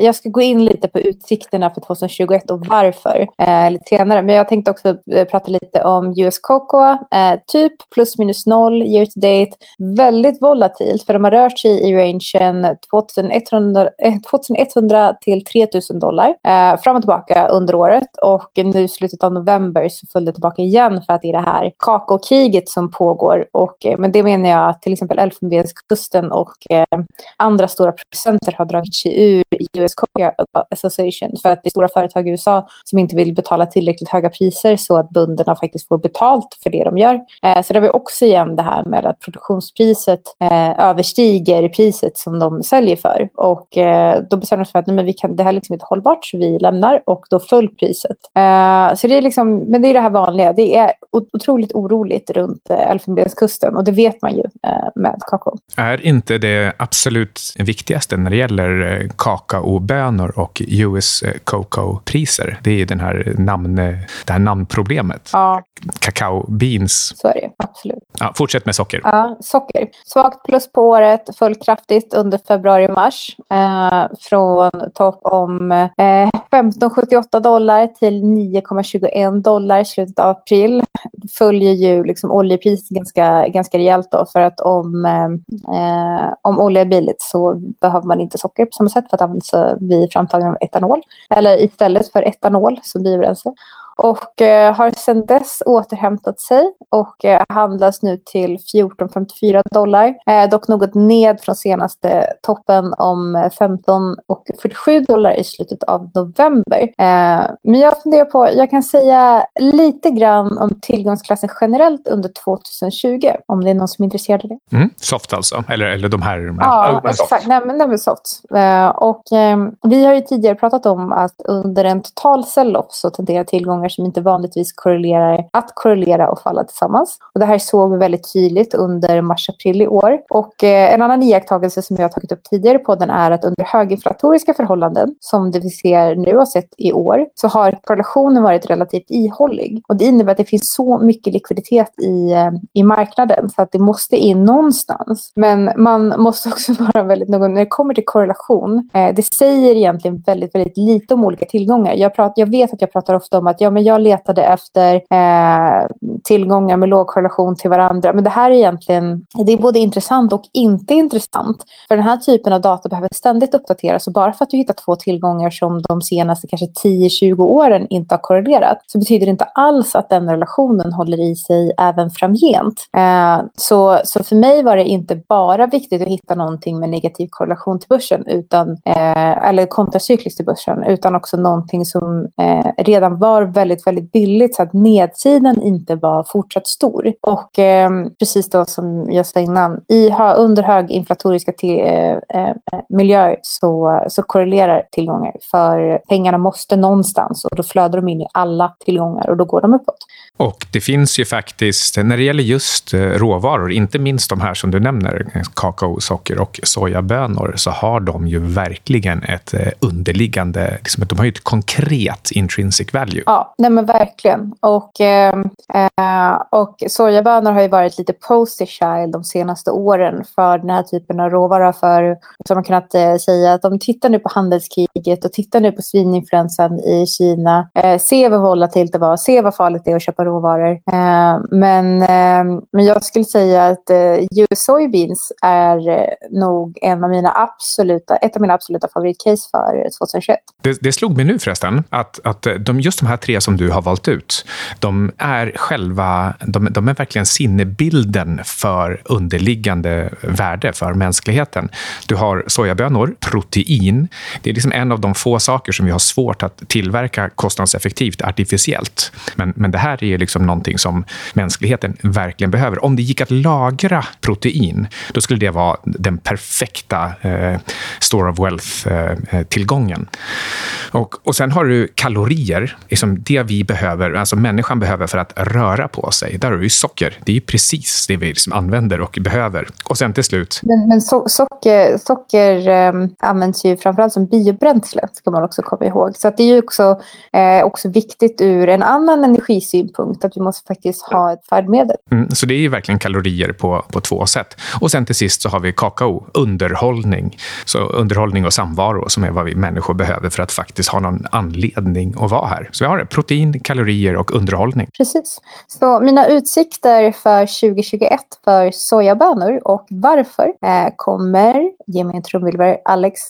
Jag 0.00 0.14
ska 0.14 0.28
gå 0.28 0.40
in 0.40 0.64
lite 0.64 0.88
på 0.88 1.00
utsikterna 1.00 1.70
för 1.70 1.80
2021 1.80 2.50
och 2.50 2.66
varför 2.66 3.26
lite 3.70 3.84
senare. 3.88 4.22
Men 4.22 4.34
jag 4.34 4.48
tänkte 4.48 4.70
också 4.70 4.96
prata 5.30 5.50
lite 5.50 5.82
om 5.82 6.14
US 6.16 6.38
Cocoa. 6.38 6.98
typ 7.46 7.72
plus 7.94 8.18
minus 8.18 8.46
noll 8.46 8.82
year 8.82 9.06
to 9.06 9.20
date. 9.20 9.56
Väldigt 9.96 10.42
volatilt 10.42 11.06
för 11.06 11.12
de 11.12 11.24
har 11.24 11.30
rört 11.30 11.58
sig 11.58 11.88
i 11.88 11.94
rangen 11.96 12.73
2100, 12.90 13.90
2100 14.30 15.08
eh, 15.08 15.16
till 15.20 15.44
3000 15.44 15.98
dollar 15.98 16.28
eh, 16.28 16.80
fram 16.80 16.96
och 16.96 17.02
tillbaka 17.02 17.48
under 17.48 17.74
året. 17.74 18.16
Och 18.22 18.50
nu 18.56 18.80
i 18.80 18.88
slutet 18.88 19.24
av 19.24 19.32
november 19.32 19.88
så 19.88 20.06
föll 20.06 20.24
det 20.24 20.32
tillbaka 20.32 20.62
igen 20.62 21.02
för 21.06 21.12
att 21.12 21.22
det 21.22 21.28
är 21.28 21.32
det 21.32 21.50
här 21.50 21.72
kakaokriget 21.78 22.68
som 22.68 22.90
pågår. 22.90 23.46
Och, 23.52 23.86
eh, 23.86 23.98
men 23.98 24.12
det 24.12 24.22
menar 24.22 24.50
jag 24.50 24.68
att 24.68 24.82
till 24.82 24.92
exempel 24.92 25.18
Elfenbenskusten 25.18 26.32
och 26.32 26.54
andra 27.36 27.68
stora 27.68 27.92
producenter 27.92 28.54
har 28.58 28.64
dragit 28.64 28.94
sig 28.94 29.32
ur 29.32 29.44
US 29.72 29.94
Cocoa 29.94 30.32
Association 30.70 31.30
för 31.42 31.48
att 31.48 31.62
det 31.62 31.68
är 31.68 31.70
stora 31.70 31.88
företag 31.88 32.28
i 32.28 32.30
USA 32.30 32.68
som 32.84 32.98
inte 32.98 33.16
vill 33.16 33.34
betala 33.34 33.66
tillräckligt 33.66 34.08
höga 34.08 34.30
priser 34.30 34.76
så 34.76 34.96
att 34.96 35.10
bönderna 35.10 35.56
faktiskt 35.56 35.88
får 35.88 35.98
betalt 35.98 36.58
för 36.62 36.70
det 36.70 36.84
de 36.84 36.98
gör. 36.98 37.20
Eh, 37.42 37.62
så 37.62 37.72
det 37.72 37.78
har 37.78 37.82
vi 37.82 37.88
också 37.88 38.24
igen 38.24 38.56
det 38.56 38.62
här 38.62 38.84
med 38.84 39.06
att 39.06 39.20
produktionspriset 39.20 40.20
eh, 40.40 40.80
överstiger 40.88 41.68
priset 41.68 42.18
som 42.18 42.38
de 42.38 42.62
säljer 42.62 42.96
för. 42.96 43.28
Och 43.34 43.76
eh, 43.76 44.22
då 44.30 44.36
bestämmer 44.36 44.64
de 44.64 44.66
sig 44.66 44.72
för 44.72 44.78
att 44.78 44.86
nej, 44.86 44.96
men 44.96 45.04
vi 45.04 45.12
kan, 45.12 45.36
det 45.36 45.42
här 45.42 45.50
är 45.50 45.54
liksom 45.54 45.72
inte 45.72 45.86
hållbart 45.88 46.24
så 46.24 46.38
vi 46.38 46.58
lämnar 46.58 47.02
och 47.06 47.24
då 47.30 47.40
föll 47.40 47.68
priset. 47.68 48.16
Eh, 48.36 48.94
så 48.94 49.06
det 49.06 49.16
är 49.16 49.22
liksom, 49.22 49.58
men 49.58 49.82
det 49.82 49.88
är 49.88 49.94
det 49.94 50.00
här 50.00 50.10
vanliga. 50.10 50.52
Det 50.52 50.76
är 50.76 50.92
otroligt 51.32 51.72
oroligt 51.72 52.30
runt 52.30 52.70
eh, 52.70 52.90
Elfenbenskusten 52.90 53.76
och 53.76 53.84
det 53.84 53.92
vet 53.92 54.22
man 54.22 54.36
ju 54.36 54.42
eh, 54.66 54.88
med 54.94 55.20
kakao. 55.30 55.58
Är 55.76 56.06
inte 56.06 56.38
det 56.38 56.72
absolut 56.76 57.40
viktigaste 57.58 58.16
när 58.16 58.30
det 58.30 58.36
gäller 58.36 59.08
kakao 59.16 59.43
kakaobönor 59.46 60.38
och 60.38 60.62
US 60.68 61.22
Cocoa-priser. 61.44 62.58
Det 62.62 62.82
är 62.82 62.86
den 62.86 63.00
här 63.00 63.34
namn, 63.38 63.76
det 63.76 64.32
här 64.32 64.38
namnproblemet. 64.38 65.30
Ja. 65.32 65.62
Cacao 65.98 66.46
beans. 66.48 67.12
Så 67.16 67.28
är 67.28 67.34
det, 67.34 67.50
absolut. 67.58 67.98
Ja, 68.20 68.32
fortsätt 68.36 68.66
med 68.66 68.74
socker. 68.74 69.00
Ja, 69.04 69.36
socker. 69.40 69.88
Svagt 70.04 70.44
plus 70.44 70.72
på 70.72 70.82
året, 70.82 71.36
föll 71.38 71.54
kraftigt 71.54 72.14
under 72.14 72.38
februari 72.38 72.88
och 72.88 72.92
mars. 72.92 73.36
Eh, 73.50 74.04
från 74.20 74.70
topp 74.94 75.20
om 75.22 75.72
eh, 75.72 76.30
15,78 76.52 77.40
dollar 77.40 77.86
till 77.86 78.22
9,21 78.22 79.42
dollar 79.42 79.80
i 79.80 79.84
slutet 79.84 80.18
av 80.18 80.30
april. 80.30 80.84
Följer 81.38 81.72
ju 81.72 82.04
liksom 82.04 82.30
oljepriset 82.30 82.88
ganska, 82.88 83.48
ganska 83.48 83.78
rejält 83.78 84.08
då, 84.10 84.26
för 84.32 84.40
att 84.40 84.60
om, 84.60 85.04
eh, 85.04 86.32
om 86.42 86.60
olja 86.60 86.80
är 86.80 86.86
billigt 86.86 87.22
så 87.22 87.54
behöver 87.80 88.06
man 88.06 88.20
inte 88.20 88.38
socker 88.38 88.64
på 88.64 88.72
samma 88.72 88.90
sätt 88.90 89.04
för 89.10 89.16
att 89.16 89.20
använda 89.42 89.76
vid 89.80 90.12
framtagning 90.12 90.48
av 90.48 90.56
etanol. 90.60 91.02
Eller 91.30 91.62
istället 91.62 92.12
för 92.12 92.22
etanol 92.22 92.80
som 92.82 93.02
biobränsle 93.02 93.52
och 93.96 94.42
eh, 94.42 94.74
har 94.74 94.90
sedan 94.90 95.26
dess 95.26 95.62
återhämtat 95.66 96.40
sig 96.40 96.72
och 96.90 97.24
eh, 97.24 97.42
handlas 97.48 98.02
nu 98.02 98.16
till 98.16 98.56
14,54 98.74 99.62
dollar. 99.72 100.14
Eh, 100.26 100.50
dock 100.50 100.68
något 100.68 100.94
ned 100.94 101.40
från 101.40 101.54
senaste 101.54 102.26
toppen 102.42 102.94
om 102.98 103.50
15 103.58 104.16
och 104.26 104.44
47 104.62 105.00
dollar 105.00 105.32
i 105.32 105.44
slutet 105.44 105.82
av 105.82 106.10
november. 106.14 106.80
Eh, 106.80 107.44
men 107.62 107.80
jag 107.80 108.02
funderar 108.02 108.24
på, 108.24 108.48
jag 108.54 108.70
kan 108.70 108.82
säga 108.82 109.46
lite 109.60 110.10
grann 110.10 110.58
om 110.58 110.80
tillgångsklassen 110.80 111.48
generellt 111.60 112.08
under 112.08 112.30
2020 112.44 113.30
om 113.46 113.64
det 113.64 113.70
är 113.70 113.74
någon 113.74 113.88
som 113.88 114.02
är 114.02 114.04
intresserad 114.04 114.44
av 114.44 114.48
det. 114.48 114.76
Mm, 114.76 114.90
soft 114.96 115.32
alltså, 115.32 115.64
eller, 115.68 115.86
eller 115.86 116.08
de 116.08 116.22
här? 116.22 116.54
Ja, 116.60 117.02
exakt. 117.08 117.46
Nej, 117.46 117.60
men, 117.64 117.78
nej, 117.78 117.98
soft. 117.98 118.40
Eh, 118.54 118.88
och 118.88 119.32
eh, 119.32 119.58
vi 119.82 120.04
har 120.04 120.14
ju 120.14 120.20
tidigare 120.20 120.54
pratat 120.54 120.86
om 120.86 121.12
att 121.12 121.34
under 121.44 121.84
en 121.84 122.02
total 122.02 122.44
sell-off 122.44 122.86
så 122.88 123.10
tenderar 123.10 123.44
tillgångar 123.44 123.83
tillgångar 123.84 123.88
som 123.88 124.04
inte 124.04 124.20
vanligtvis 124.20 124.72
korrelerar 124.72 125.48
att 125.52 125.70
korrelera 125.74 126.30
och 126.30 126.40
falla 126.40 126.64
tillsammans. 126.64 127.18
Och 127.34 127.40
det 127.40 127.46
här 127.46 127.58
såg 127.58 127.92
vi 127.92 127.98
väldigt 127.98 128.32
tydligt 128.32 128.74
under 128.74 129.22
mars-april 129.22 129.82
i 129.82 129.86
år. 129.86 130.20
Och 130.30 130.64
eh, 130.64 130.94
en 130.94 131.02
annan 131.02 131.22
iakttagelse 131.22 131.82
som 131.82 131.96
jag 131.96 132.04
har 132.04 132.08
tagit 132.08 132.32
upp 132.32 132.42
tidigare 132.42 132.78
på 132.78 132.94
den 132.94 133.10
är 133.10 133.30
att 133.30 133.44
under 133.44 133.64
höginflatoriska 133.64 134.54
förhållanden, 134.54 135.14
som 135.20 135.50
det 135.50 135.60
vi 135.60 135.70
ser 135.70 136.16
nu 136.16 136.36
har 136.36 136.46
sett 136.46 136.74
i 136.78 136.92
år, 136.92 137.26
så 137.34 137.48
har 137.48 137.78
korrelationen 137.84 138.42
varit 138.42 138.70
relativt 138.70 139.10
ihållig. 139.10 139.82
Och 139.88 139.96
det 139.96 140.04
innebär 140.04 140.32
att 140.32 140.38
det 140.38 140.48
finns 140.48 140.74
så 140.74 140.98
mycket 140.98 141.32
likviditet 141.32 141.92
i, 142.02 142.32
eh, 142.32 142.50
i 142.72 142.82
marknaden 142.82 143.48
så 143.48 143.62
att 143.62 143.72
det 143.72 143.78
måste 143.78 144.16
in 144.16 144.44
någonstans. 144.44 145.32
Men 145.36 145.70
man 145.76 146.14
måste 146.18 146.48
också 146.48 146.72
vara 146.78 147.02
väldigt 147.02 147.28
noga 147.28 147.48
när 147.48 147.60
det 147.60 147.66
kommer 147.66 147.94
till 147.94 148.04
korrelation. 148.06 148.90
Eh, 148.94 149.14
det 149.14 149.22
säger 149.22 149.74
egentligen 149.76 150.22
väldigt, 150.26 150.54
väldigt 150.54 150.76
lite 150.76 151.14
om 151.14 151.24
olika 151.24 151.46
tillgångar. 151.46 151.94
Jag, 151.94 152.14
prat, 152.14 152.32
jag 152.36 152.50
vet 152.50 152.72
att 152.72 152.80
jag 152.80 152.92
pratar 152.92 153.14
ofta 153.14 153.38
om 153.38 153.46
att 153.46 153.60
ja, 153.60 153.70
men 153.74 153.84
jag 153.84 154.00
letade 154.00 154.44
efter 154.44 154.94
eh, 154.94 155.86
tillgångar 156.24 156.76
med 156.76 156.88
låg 156.88 157.06
korrelation 157.06 157.56
till 157.56 157.70
varandra. 157.70 158.12
Men 158.12 158.24
det 158.24 158.30
här 158.30 158.50
är 158.50 158.54
egentligen 158.54 159.26
det 159.46 159.52
är 159.52 159.56
både 159.56 159.78
intressant 159.78 160.32
och 160.32 160.42
inte 160.52 160.94
intressant. 160.94 161.64
För 161.88 161.96
den 161.96 162.04
här 162.04 162.16
typen 162.16 162.52
av 162.52 162.60
data 162.60 162.88
behöver 162.88 163.08
ständigt 163.12 163.54
uppdateras. 163.54 164.06
Och 164.06 164.12
bara 164.12 164.32
för 164.32 164.44
att 164.44 164.50
du 164.50 164.56
hittar 164.56 164.74
två 164.74 164.96
tillgångar 164.96 165.50
som 165.50 165.82
de 165.82 166.02
senaste 166.02 166.46
kanske 166.46 166.66
10-20 166.66 167.40
åren 167.40 167.86
inte 167.90 168.14
har 168.14 168.20
korrelerat 168.20 168.78
så 168.86 168.98
betyder 168.98 169.26
det 169.26 169.30
inte 169.30 169.44
alls 169.44 169.94
att 169.94 170.08
den 170.08 170.30
relationen 170.30 170.92
håller 170.92 171.20
i 171.20 171.36
sig 171.36 171.72
även 171.78 172.10
framgent. 172.10 172.88
Eh, 172.96 173.40
så, 173.56 174.00
så 174.04 174.24
för 174.24 174.36
mig 174.36 174.62
var 174.62 174.76
det 174.76 174.84
inte 174.84 175.16
bara 175.28 175.66
viktigt 175.66 176.02
att 176.02 176.08
hitta 176.08 176.34
någonting 176.34 176.80
med 176.80 176.88
negativ 176.88 177.28
korrelation 177.30 177.78
till 177.78 177.88
börsen 177.88 178.26
utan, 178.26 178.70
eh, 178.70 179.48
eller 179.48 179.66
kontracykliskt 179.66 180.36
till 180.36 180.46
börsen 180.46 180.84
utan 180.84 181.14
också 181.14 181.36
någonting 181.36 181.84
som 181.86 182.28
eh, 182.40 182.66
redan 182.78 183.18
var 183.18 183.42
väldigt 183.64 183.86
väldigt, 183.86 184.12
billigt 184.12 184.54
så 184.54 184.62
att 184.62 184.72
nedsidan 184.72 185.62
inte 185.62 185.94
var 185.96 186.24
fortsatt 186.24 186.66
stor. 186.66 187.12
Och 187.20 187.58
eh, 187.58 187.90
precis 188.18 188.50
då 188.50 188.64
som 188.64 189.12
jag 189.12 189.26
sa 189.26 189.40
innan, 189.40 189.80
i, 189.88 190.10
under 190.36 190.62
höginflatoriska 190.62 191.52
till, 191.52 191.80
eh, 191.80 192.12
eh, 192.12 192.54
miljöer 192.88 193.36
så, 193.42 194.00
så 194.08 194.22
korrelerar 194.22 194.82
tillgångar. 194.92 195.32
För 195.50 195.98
pengarna 196.08 196.38
måste 196.38 196.76
någonstans 196.76 197.44
och 197.44 197.56
då 197.56 197.62
flödar 197.62 198.00
de 198.00 198.08
in 198.08 198.20
i 198.20 198.26
alla 198.34 198.74
tillgångar 198.84 199.30
och 199.30 199.36
då 199.36 199.44
går 199.44 199.60
de 199.60 199.74
uppåt. 199.74 199.98
Och 200.36 200.66
det 200.72 200.80
finns 200.80 201.18
ju 201.18 201.24
faktiskt, 201.24 201.96
när 201.96 202.16
det 202.16 202.22
gäller 202.22 202.42
just 202.42 202.94
eh, 202.94 203.00
råvaror, 203.00 203.72
inte 203.72 203.98
minst 203.98 204.30
de 204.30 204.40
här 204.40 204.54
som 204.54 204.70
du 204.70 204.80
nämner, 204.80 205.26
kakao, 205.54 206.00
socker 206.00 206.40
och 206.40 206.60
sojabönor, 206.62 207.54
så 207.56 207.70
har 207.70 208.00
de 208.00 208.28
ju 208.28 208.38
verkligen 208.38 209.22
ett 209.22 209.54
eh, 209.54 209.68
underliggande, 209.80 210.78
liksom, 210.78 211.04
de 211.08 211.18
har 211.18 211.24
ju 211.24 211.28
ett 211.28 211.44
konkret 211.44 212.30
intrinsic 212.30 212.92
value. 212.92 213.22
Ja, 213.26 213.53
nej 213.58 213.70
men 213.70 213.86
verkligen. 213.86 214.54
Och, 214.60 215.00
ehm, 215.00 215.50
eh, 215.74 216.42
och 216.50 216.82
sojabönor 216.88 217.52
har 217.52 217.62
ju 217.62 217.68
varit 217.68 217.98
lite 217.98 218.12
poster 218.12 218.66
child 218.66 219.12
de 219.12 219.24
senaste 219.24 219.70
åren 219.70 220.24
för 220.34 220.58
den 220.58 220.70
här 220.70 220.82
typen 220.82 221.20
av 221.20 221.30
råvara. 221.30 221.72
För, 221.72 222.16
som 222.48 222.54
man 222.54 222.64
kunnat 222.64 222.94
eh, 222.94 223.16
säga 223.16 223.52
att 223.52 223.62
de 223.62 223.78
tittar 223.78 224.08
nu 224.08 224.18
på 224.18 224.28
handelskriget 224.28 225.24
och 225.24 225.32
tittar 225.32 225.60
nu 225.60 225.72
på 225.72 225.82
svininfluensan 225.82 226.80
i 226.80 227.06
Kina. 227.06 227.70
Eh, 227.74 227.98
se 227.98 228.28
vad 228.28 228.40
volatilt 228.40 228.92
det 228.92 228.98
var, 228.98 229.16
se 229.16 229.40
vad 229.40 229.54
farligt 229.54 229.82
det 229.84 229.90
är 229.90 229.96
att 229.96 230.02
köpa 230.02 230.24
råvaror. 230.24 230.72
Eh, 230.72 231.40
men, 231.50 232.02
eh, 232.02 232.60
men 232.72 232.84
jag 232.84 233.04
skulle 233.04 233.24
säga 233.24 233.66
att 233.66 233.90
eh, 233.90 234.14
US 234.14 234.64
soybeans 234.64 235.32
är 235.42 235.88
eh, 235.88 236.06
nog 236.30 236.78
en 236.82 237.04
av 237.04 237.10
mina 237.10 237.32
absoluta, 237.34 238.16
ett 238.16 238.36
av 238.36 238.42
mina 238.42 238.54
absoluta 238.54 238.88
favoritcase 238.94 239.48
för 239.50 239.76
eh, 239.76 239.90
2021. 239.98 240.38
Det, 240.62 240.78
det 240.80 240.92
slog 240.92 241.16
mig 241.16 241.24
nu 241.24 241.38
förresten, 241.38 241.84
att, 241.90 242.20
att 242.24 242.46
de, 242.60 242.80
just 242.80 243.00
de 243.00 243.06
här 243.06 243.16
tre 243.16 243.40
som 243.44 243.56
du 243.56 243.70
har 243.70 243.82
valt 243.82 244.08
ut, 244.08 244.46
de 244.78 245.12
är 245.18 245.52
själva, 245.56 246.34
de, 246.40 246.68
de 246.70 246.88
är 246.88 246.94
verkligen 246.94 247.26
sinnebilden 247.26 248.40
för 248.44 249.00
underliggande 249.04 250.10
värde 250.20 250.72
för 250.72 250.94
mänskligheten. 250.94 251.68
Du 252.06 252.14
har 252.14 252.44
sojabönor, 252.46 253.14
protein. 253.20 254.08
Det 254.42 254.50
är 254.50 254.54
liksom 254.54 254.72
en 254.72 254.92
av 254.92 255.00
de 255.00 255.14
få 255.14 255.38
saker 255.38 255.72
som 255.72 255.86
vi 255.86 255.92
har 255.92 255.98
svårt 255.98 256.42
att 256.42 256.62
tillverka 256.68 257.28
kostnadseffektivt 257.28 258.22
artificiellt. 258.22 259.12
Men, 259.36 259.52
men 259.56 259.70
det 259.70 259.78
här 259.78 260.04
är 260.04 260.18
liksom 260.18 260.46
någonting 260.46 260.78
som 260.78 261.04
mänskligheten 261.34 261.96
verkligen 262.02 262.50
behöver. 262.50 262.84
Om 262.84 262.96
det 262.96 263.02
gick 263.02 263.20
att 263.20 263.30
lagra 263.30 264.04
protein, 264.20 264.86
då 265.12 265.20
skulle 265.20 265.40
det 265.40 265.50
vara 265.50 265.76
den 265.84 266.18
perfekta 266.18 267.12
eh, 267.20 267.60
store 268.00 268.30
of 268.30 268.38
wealth-tillgången. 268.38 270.08
Eh, 270.12 270.18
eh, 270.94 271.00
och, 271.00 271.26
och 271.26 271.36
sen 271.36 271.52
har 271.52 271.64
du 271.64 271.88
kalorier, 271.94 272.76
liksom 272.88 273.22
det 273.34 273.42
vi 273.42 273.64
behöver, 273.64 274.12
alltså 274.12 274.36
människan 274.36 274.80
behöver 274.80 275.06
för 275.06 275.18
att 275.18 275.32
röra 275.36 275.88
på 275.88 276.10
sig. 276.10 276.38
Där 276.38 276.50
har 276.50 276.58
du 276.58 276.68
socker. 276.68 277.18
Det 277.24 277.36
är 277.36 277.40
precis 277.40 278.06
det 278.06 278.16
vi 278.16 278.26
liksom 278.26 278.52
använder 278.52 279.00
och 279.00 279.18
behöver. 279.20 279.68
Och 279.84 279.98
sen 279.98 280.12
till 280.12 280.24
slut. 280.24 280.60
Men, 280.62 280.88
men 280.88 281.00
so 281.00 281.28
socker, 281.28 281.98
socker 281.98 282.68
eh, 282.68 282.92
används 283.18 283.64
ju 283.64 283.76
framförallt 283.76 284.12
som 284.12 284.26
biobränsle, 284.26 285.08
ska 285.12 285.30
man 285.30 285.42
också 285.42 285.62
komma 285.62 285.84
ihåg. 285.84 286.16
Så 286.16 286.30
det 286.36 286.42
är 286.42 286.46
ju 286.46 286.58
också, 286.58 287.00
eh, 287.32 287.64
också 287.64 287.88
viktigt 287.88 288.40
ur 288.40 288.68
en 288.68 288.82
annan 288.82 289.24
energisynpunkt, 289.24 290.24
att 290.24 290.36
vi 290.36 290.40
måste 290.40 290.66
faktiskt 290.66 291.02
ha 291.02 291.32
ett 291.32 291.46
färdmedel. 291.50 291.96
Mm, 292.12 292.30
så 292.30 292.46
det 292.46 292.54
är 292.54 292.58
ju 292.58 292.68
verkligen 292.68 292.98
kalorier 292.98 293.52
på, 293.52 293.84
på 293.92 294.00
två 294.00 294.26
sätt. 294.26 294.56
Och 294.80 294.90
sen 294.90 295.06
till 295.06 295.14
sist 295.14 295.42
så 295.42 295.48
har 295.48 295.60
vi 295.60 295.72
kakao, 295.72 296.26
underhållning. 296.34 297.36
Så 297.64 297.78
underhållning 297.78 298.46
och 298.46 298.52
samvaro 298.52 299.08
som 299.08 299.24
är 299.24 299.30
vad 299.30 299.44
vi 299.44 299.54
människor 299.54 299.94
behöver 299.94 300.30
för 300.30 300.42
att 300.42 300.52
faktiskt 300.52 300.88
ha 300.88 301.00
någon 301.00 301.26
anledning 301.30 302.14
att 302.20 302.30
vara 302.30 302.46
här. 302.46 302.68
Så 302.72 302.84
vi 302.84 302.88
har 302.88 302.98
det, 302.98 303.06
protein, 303.14 303.60
kalorier 303.60 304.16
och 304.16 304.34
underhållning. 304.34 304.88
Precis. 304.96 305.40
Så 305.66 306.00
mina 306.00 306.26
utsikter 306.26 307.12
för 307.12 307.46
2021 307.70 308.20
för 308.44 308.70
sojabönor 308.70 309.60
och 309.64 309.86
varför 309.90 310.52
eh, 310.62 310.92
kommer, 310.96 311.70
ge 311.86 312.04
mig 312.04 312.16
en 312.16 312.22
trumvirvel, 312.22 312.76
Alex 312.84 313.20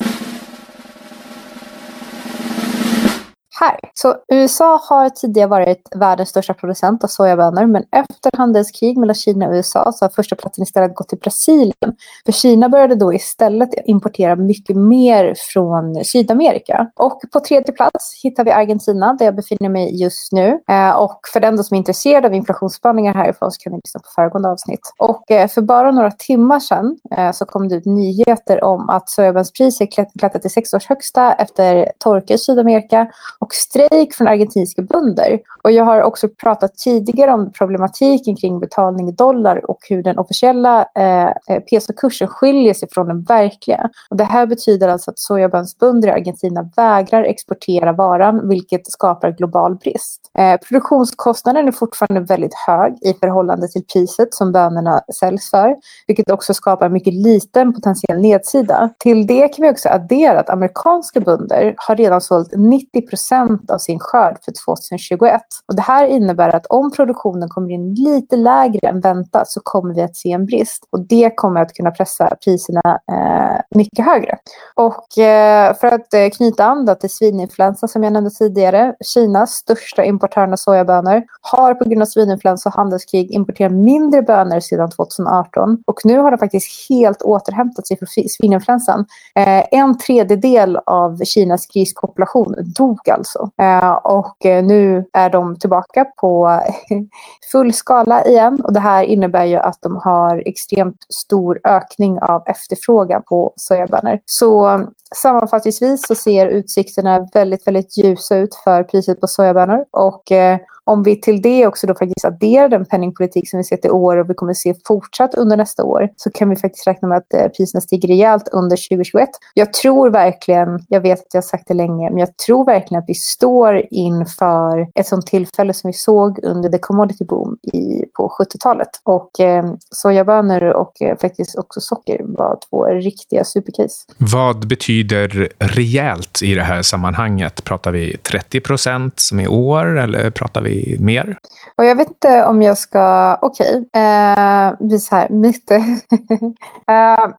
här. 3.64 3.80
Så 3.94 4.16
USA 4.28 4.80
har 4.82 5.08
tidigare 5.08 5.48
varit 5.48 5.88
världens 5.96 6.28
största 6.28 6.54
producent 6.54 7.04
av 7.04 7.08
sojabönor 7.08 7.66
men 7.66 7.84
efter 7.92 8.30
handelskrig 8.36 8.98
mellan 8.98 9.14
Kina 9.14 9.48
och 9.48 9.52
USA 9.54 9.92
så 9.92 10.04
har 10.04 10.10
första 10.10 10.36
platsen 10.36 10.62
istället 10.62 10.94
gått 10.94 11.08
till 11.08 11.18
Brasilien. 11.18 11.96
För 12.24 12.32
Kina 12.32 12.68
började 12.68 12.94
då 12.94 13.14
istället 13.14 13.68
importera 13.84 14.36
mycket 14.36 14.76
mer 14.76 15.34
från 15.52 16.04
Sydamerika. 16.04 16.90
Och 16.96 17.20
på 17.32 17.40
tredje 17.40 17.72
plats 17.72 18.20
hittar 18.22 18.44
vi 18.44 18.50
Argentina 18.50 19.14
där 19.18 19.24
jag 19.24 19.36
befinner 19.36 19.68
mig 19.68 20.02
just 20.02 20.32
nu. 20.32 20.60
Eh, 20.68 20.90
och 20.90 21.20
för 21.32 21.40
den 21.40 21.64
som 21.64 21.74
är 21.74 21.78
intresserad 21.78 22.24
av 22.24 22.34
inflationsspaningar 22.34 23.14
härifrån 23.14 23.50
så 23.50 23.58
kan 23.58 23.72
ni 23.72 23.80
lyssna 23.84 24.00
på 24.00 24.08
föregående 24.14 24.48
avsnitt. 24.48 24.92
Och 24.98 25.30
eh, 25.30 25.48
för 25.48 25.62
bara 25.62 25.90
några 25.90 26.10
timmar 26.10 26.60
sedan 26.60 26.98
eh, 27.16 27.32
så 27.32 27.44
kom 27.44 27.68
det 27.68 27.74
ut 27.74 27.86
nyheter 27.86 28.64
om 28.64 28.90
att 28.90 29.08
sojabönspriset 29.08 29.92
klättrat 29.92 30.42
till 30.42 30.50
sex 30.50 30.74
års 30.74 30.86
högsta 30.86 31.32
efter 31.32 31.92
torka 31.98 32.34
i 32.34 32.38
Sydamerika 32.38 33.06
och 33.38 33.53
strejk 33.54 34.14
från 34.14 34.28
argentinska 34.28 34.82
bönder. 34.82 35.40
Och 35.62 35.72
jag 35.72 35.84
har 35.84 36.02
också 36.02 36.28
pratat 36.28 36.74
tidigare 36.74 37.32
om 37.32 37.52
problematiken 37.52 38.36
kring 38.36 38.60
betalning 38.60 39.08
i 39.08 39.12
dollar 39.12 39.70
och 39.70 39.78
hur 39.88 40.02
den 40.02 40.18
officiella 40.18 40.86
eh, 40.94 41.24
eh 41.24 41.60
pesokursen 41.70 42.28
skiljer 42.28 42.74
sig 42.74 42.88
från 42.92 43.08
den 43.08 43.22
verkliga. 43.22 43.90
Och 44.10 44.16
det 44.16 44.24
här 44.24 44.46
betyder 44.46 44.88
alltså 44.88 45.10
att 45.10 45.18
sojabönsbönder 45.18 46.08
i 46.08 46.10
Argentina 46.10 46.70
vägrar 46.76 47.22
exportera 47.22 47.92
varan, 47.92 48.48
vilket 48.48 48.92
skapar 48.92 49.30
global 49.30 49.76
brist. 49.76 50.30
Eh, 50.38 50.60
produktionskostnaden 50.68 51.68
är 51.68 51.72
fortfarande 51.72 52.20
väldigt 52.20 52.54
hög 52.66 52.94
i 53.02 53.14
förhållande 53.14 53.68
till 53.68 53.84
priset 53.84 54.34
som 54.34 54.52
bönorna 54.52 55.00
säljs 55.20 55.50
för, 55.50 55.76
vilket 56.06 56.30
också 56.30 56.54
skapar 56.54 56.88
mycket 56.88 57.14
liten 57.14 57.72
potentiell 57.74 58.20
nedsida. 58.20 58.90
Till 58.98 59.26
det 59.26 59.48
kan 59.48 59.62
vi 59.62 59.70
också 59.70 59.88
addera 59.88 60.40
att 60.40 60.50
amerikanska 60.50 61.20
bönder 61.20 61.74
har 61.76 61.96
redan 61.96 62.20
sålt 62.20 62.52
90 62.56 63.02
procent 63.46 63.70
av 63.70 63.78
sin 63.78 63.98
skörd 63.98 64.38
för 64.44 64.52
2021. 64.66 65.42
Och 65.68 65.76
det 65.76 65.82
här 65.82 66.06
innebär 66.06 66.56
att 66.56 66.66
om 66.66 66.90
produktionen 66.90 67.48
kommer 67.48 67.70
in 67.70 67.94
lite 67.94 68.36
lägre 68.36 68.88
än 68.88 69.00
väntat 69.00 69.48
så 69.48 69.60
kommer 69.60 69.94
vi 69.94 70.02
att 70.02 70.16
se 70.16 70.32
en 70.32 70.46
brist. 70.46 70.88
Och 70.90 71.00
det 71.00 71.32
kommer 71.36 71.62
att 71.62 71.74
kunna 71.74 71.90
pressa 71.90 72.36
priserna 72.44 73.00
eh, 73.12 73.78
mycket 73.78 74.04
högre. 74.04 74.38
Och 74.74 75.18
eh, 75.18 75.74
för 75.74 75.86
att 75.86 76.14
eh, 76.14 76.28
knyta 76.36 76.64
an 76.64 76.96
till 77.00 77.10
svininfluensa 77.10 77.88
som 77.88 78.02
jag 78.02 78.12
nämnde 78.12 78.30
tidigare. 78.30 78.94
Kinas 79.04 79.50
största 79.50 80.04
importör 80.04 80.52
av 80.52 80.56
sojabönor 80.56 81.22
har 81.40 81.74
på 81.74 81.84
grund 81.84 82.02
av 82.02 82.06
svininfluensa 82.06 82.68
och 82.68 82.74
handelskrig 82.74 83.30
importerat 83.30 83.72
mindre 83.72 84.22
bönor 84.22 84.60
sedan 84.60 84.90
2018. 84.90 85.78
Och 85.86 86.00
nu 86.04 86.18
har 86.18 86.30
de 86.30 86.38
faktiskt 86.38 86.88
helt 86.88 87.22
återhämtat 87.22 87.86
sig 87.86 87.98
från 87.98 88.28
svininfluensan. 88.28 89.06
Eh, 89.34 89.64
en 89.70 89.98
tredjedel 89.98 90.78
av 90.86 91.24
Kinas 91.24 91.66
grispopulation 91.66 92.54
dog 92.76 93.10
alltså. 93.10 93.23
Alltså. 93.24 93.50
Eh, 93.62 93.92
och 93.92 94.46
eh, 94.46 94.64
nu 94.64 95.04
är 95.12 95.30
de 95.30 95.58
tillbaka 95.58 96.04
på 96.04 96.60
full 97.52 97.72
skala 97.72 98.24
igen. 98.24 98.60
Och 98.64 98.72
det 98.72 98.80
här 98.80 99.04
innebär 99.04 99.44
ju 99.44 99.56
att 99.56 99.78
de 99.82 99.96
har 99.96 100.42
extremt 100.46 101.06
stor 101.08 101.60
ökning 101.64 102.18
av 102.22 102.42
efterfrågan 102.46 103.22
på 103.28 103.52
sojabönor. 103.56 104.18
Så 104.26 104.66
mm, 104.66 104.88
sammanfattningsvis 105.16 106.06
så 106.06 106.14
ser 106.14 106.46
utsikterna 106.46 107.28
väldigt, 107.34 107.66
väldigt 107.66 107.96
ljusa 107.96 108.36
ut 108.36 108.54
för 108.64 108.82
priset 108.82 109.20
på 109.20 109.26
sojabönor. 109.26 109.84
Och 109.90 110.32
eh, 110.32 110.58
om 110.84 111.02
vi 111.02 111.20
till 111.20 111.42
det 111.42 111.66
också 111.66 111.86
då 111.86 111.94
faktiskt 111.94 112.24
adderar 112.24 112.68
den 112.68 112.84
penningpolitik 112.84 113.50
som 113.50 113.58
vi 113.58 113.64
sett 113.64 113.84
i 113.84 113.90
år 113.90 114.16
och 114.16 114.30
vi 114.30 114.34
kommer 114.34 114.54
se 114.54 114.74
fortsatt 114.86 115.34
under 115.34 115.56
nästa 115.56 115.84
år 115.84 116.08
så 116.16 116.30
kan 116.30 116.50
vi 116.50 116.56
faktiskt 116.56 116.86
räkna 116.86 117.08
med 117.08 117.18
att 117.18 117.34
eh, 117.34 117.48
priserna 117.48 117.80
stiger 117.80 118.08
rejält 118.08 118.48
under 118.52 118.76
2021. 118.76 119.28
Jag 119.54 119.72
tror 119.72 120.10
verkligen, 120.10 120.84
jag 120.88 121.00
vet 121.00 121.18
att 121.18 121.34
jag 121.34 121.42
har 121.42 121.46
sagt 121.46 121.68
det 121.68 121.74
länge, 121.74 122.10
men 122.10 122.18
jag 122.18 122.36
tror 122.36 122.64
verkligen 122.64 123.02
att 123.02 123.08
vi 123.08 123.14
står 123.14 123.82
inför 123.90 124.86
ett 124.94 125.06
sånt 125.06 125.26
tillfälle 125.26 125.72
som 125.72 125.88
vi 125.88 125.94
såg 125.94 126.38
under 126.42 126.68
the 126.68 126.78
commodity 126.78 127.24
boom 127.24 127.56
i, 127.62 128.04
på 128.16 128.36
70-talet. 128.40 128.88
Och 129.02 129.40
eh, 129.40 129.64
sojabönor 129.90 130.62
och 130.62 131.02
eh, 131.02 131.16
faktiskt 131.18 131.58
också 131.58 131.80
socker 131.80 132.20
var 132.24 132.58
två 132.70 132.84
riktiga 132.86 133.44
supercase. 133.44 134.06
Vad 134.18 134.68
betyder 134.68 135.48
rejält 135.58 136.42
i 136.42 136.54
det 136.54 136.62
här 136.62 136.82
sammanhanget? 136.82 137.64
Pratar 137.64 137.92
vi 137.92 138.16
30 138.16 138.60
procent 138.60 139.20
som 139.20 139.40
i 139.40 139.48
år 139.48 139.98
eller 139.98 140.30
pratar 140.30 140.62
vi 140.62 140.73
mer? 141.00 141.38
Och 141.76 141.84
jag 141.84 141.96
vet 141.96 142.08
inte 142.08 142.44
om 142.44 142.62
jag 142.62 142.78
ska... 142.78 143.34
Okej, 143.42 143.84
okay. 143.86 144.02
eh, 144.02 144.72
vi 144.80 144.98
så 144.98 145.16
här, 145.16 145.28
mitt... 145.28 145.70
eh, 145.70 145.78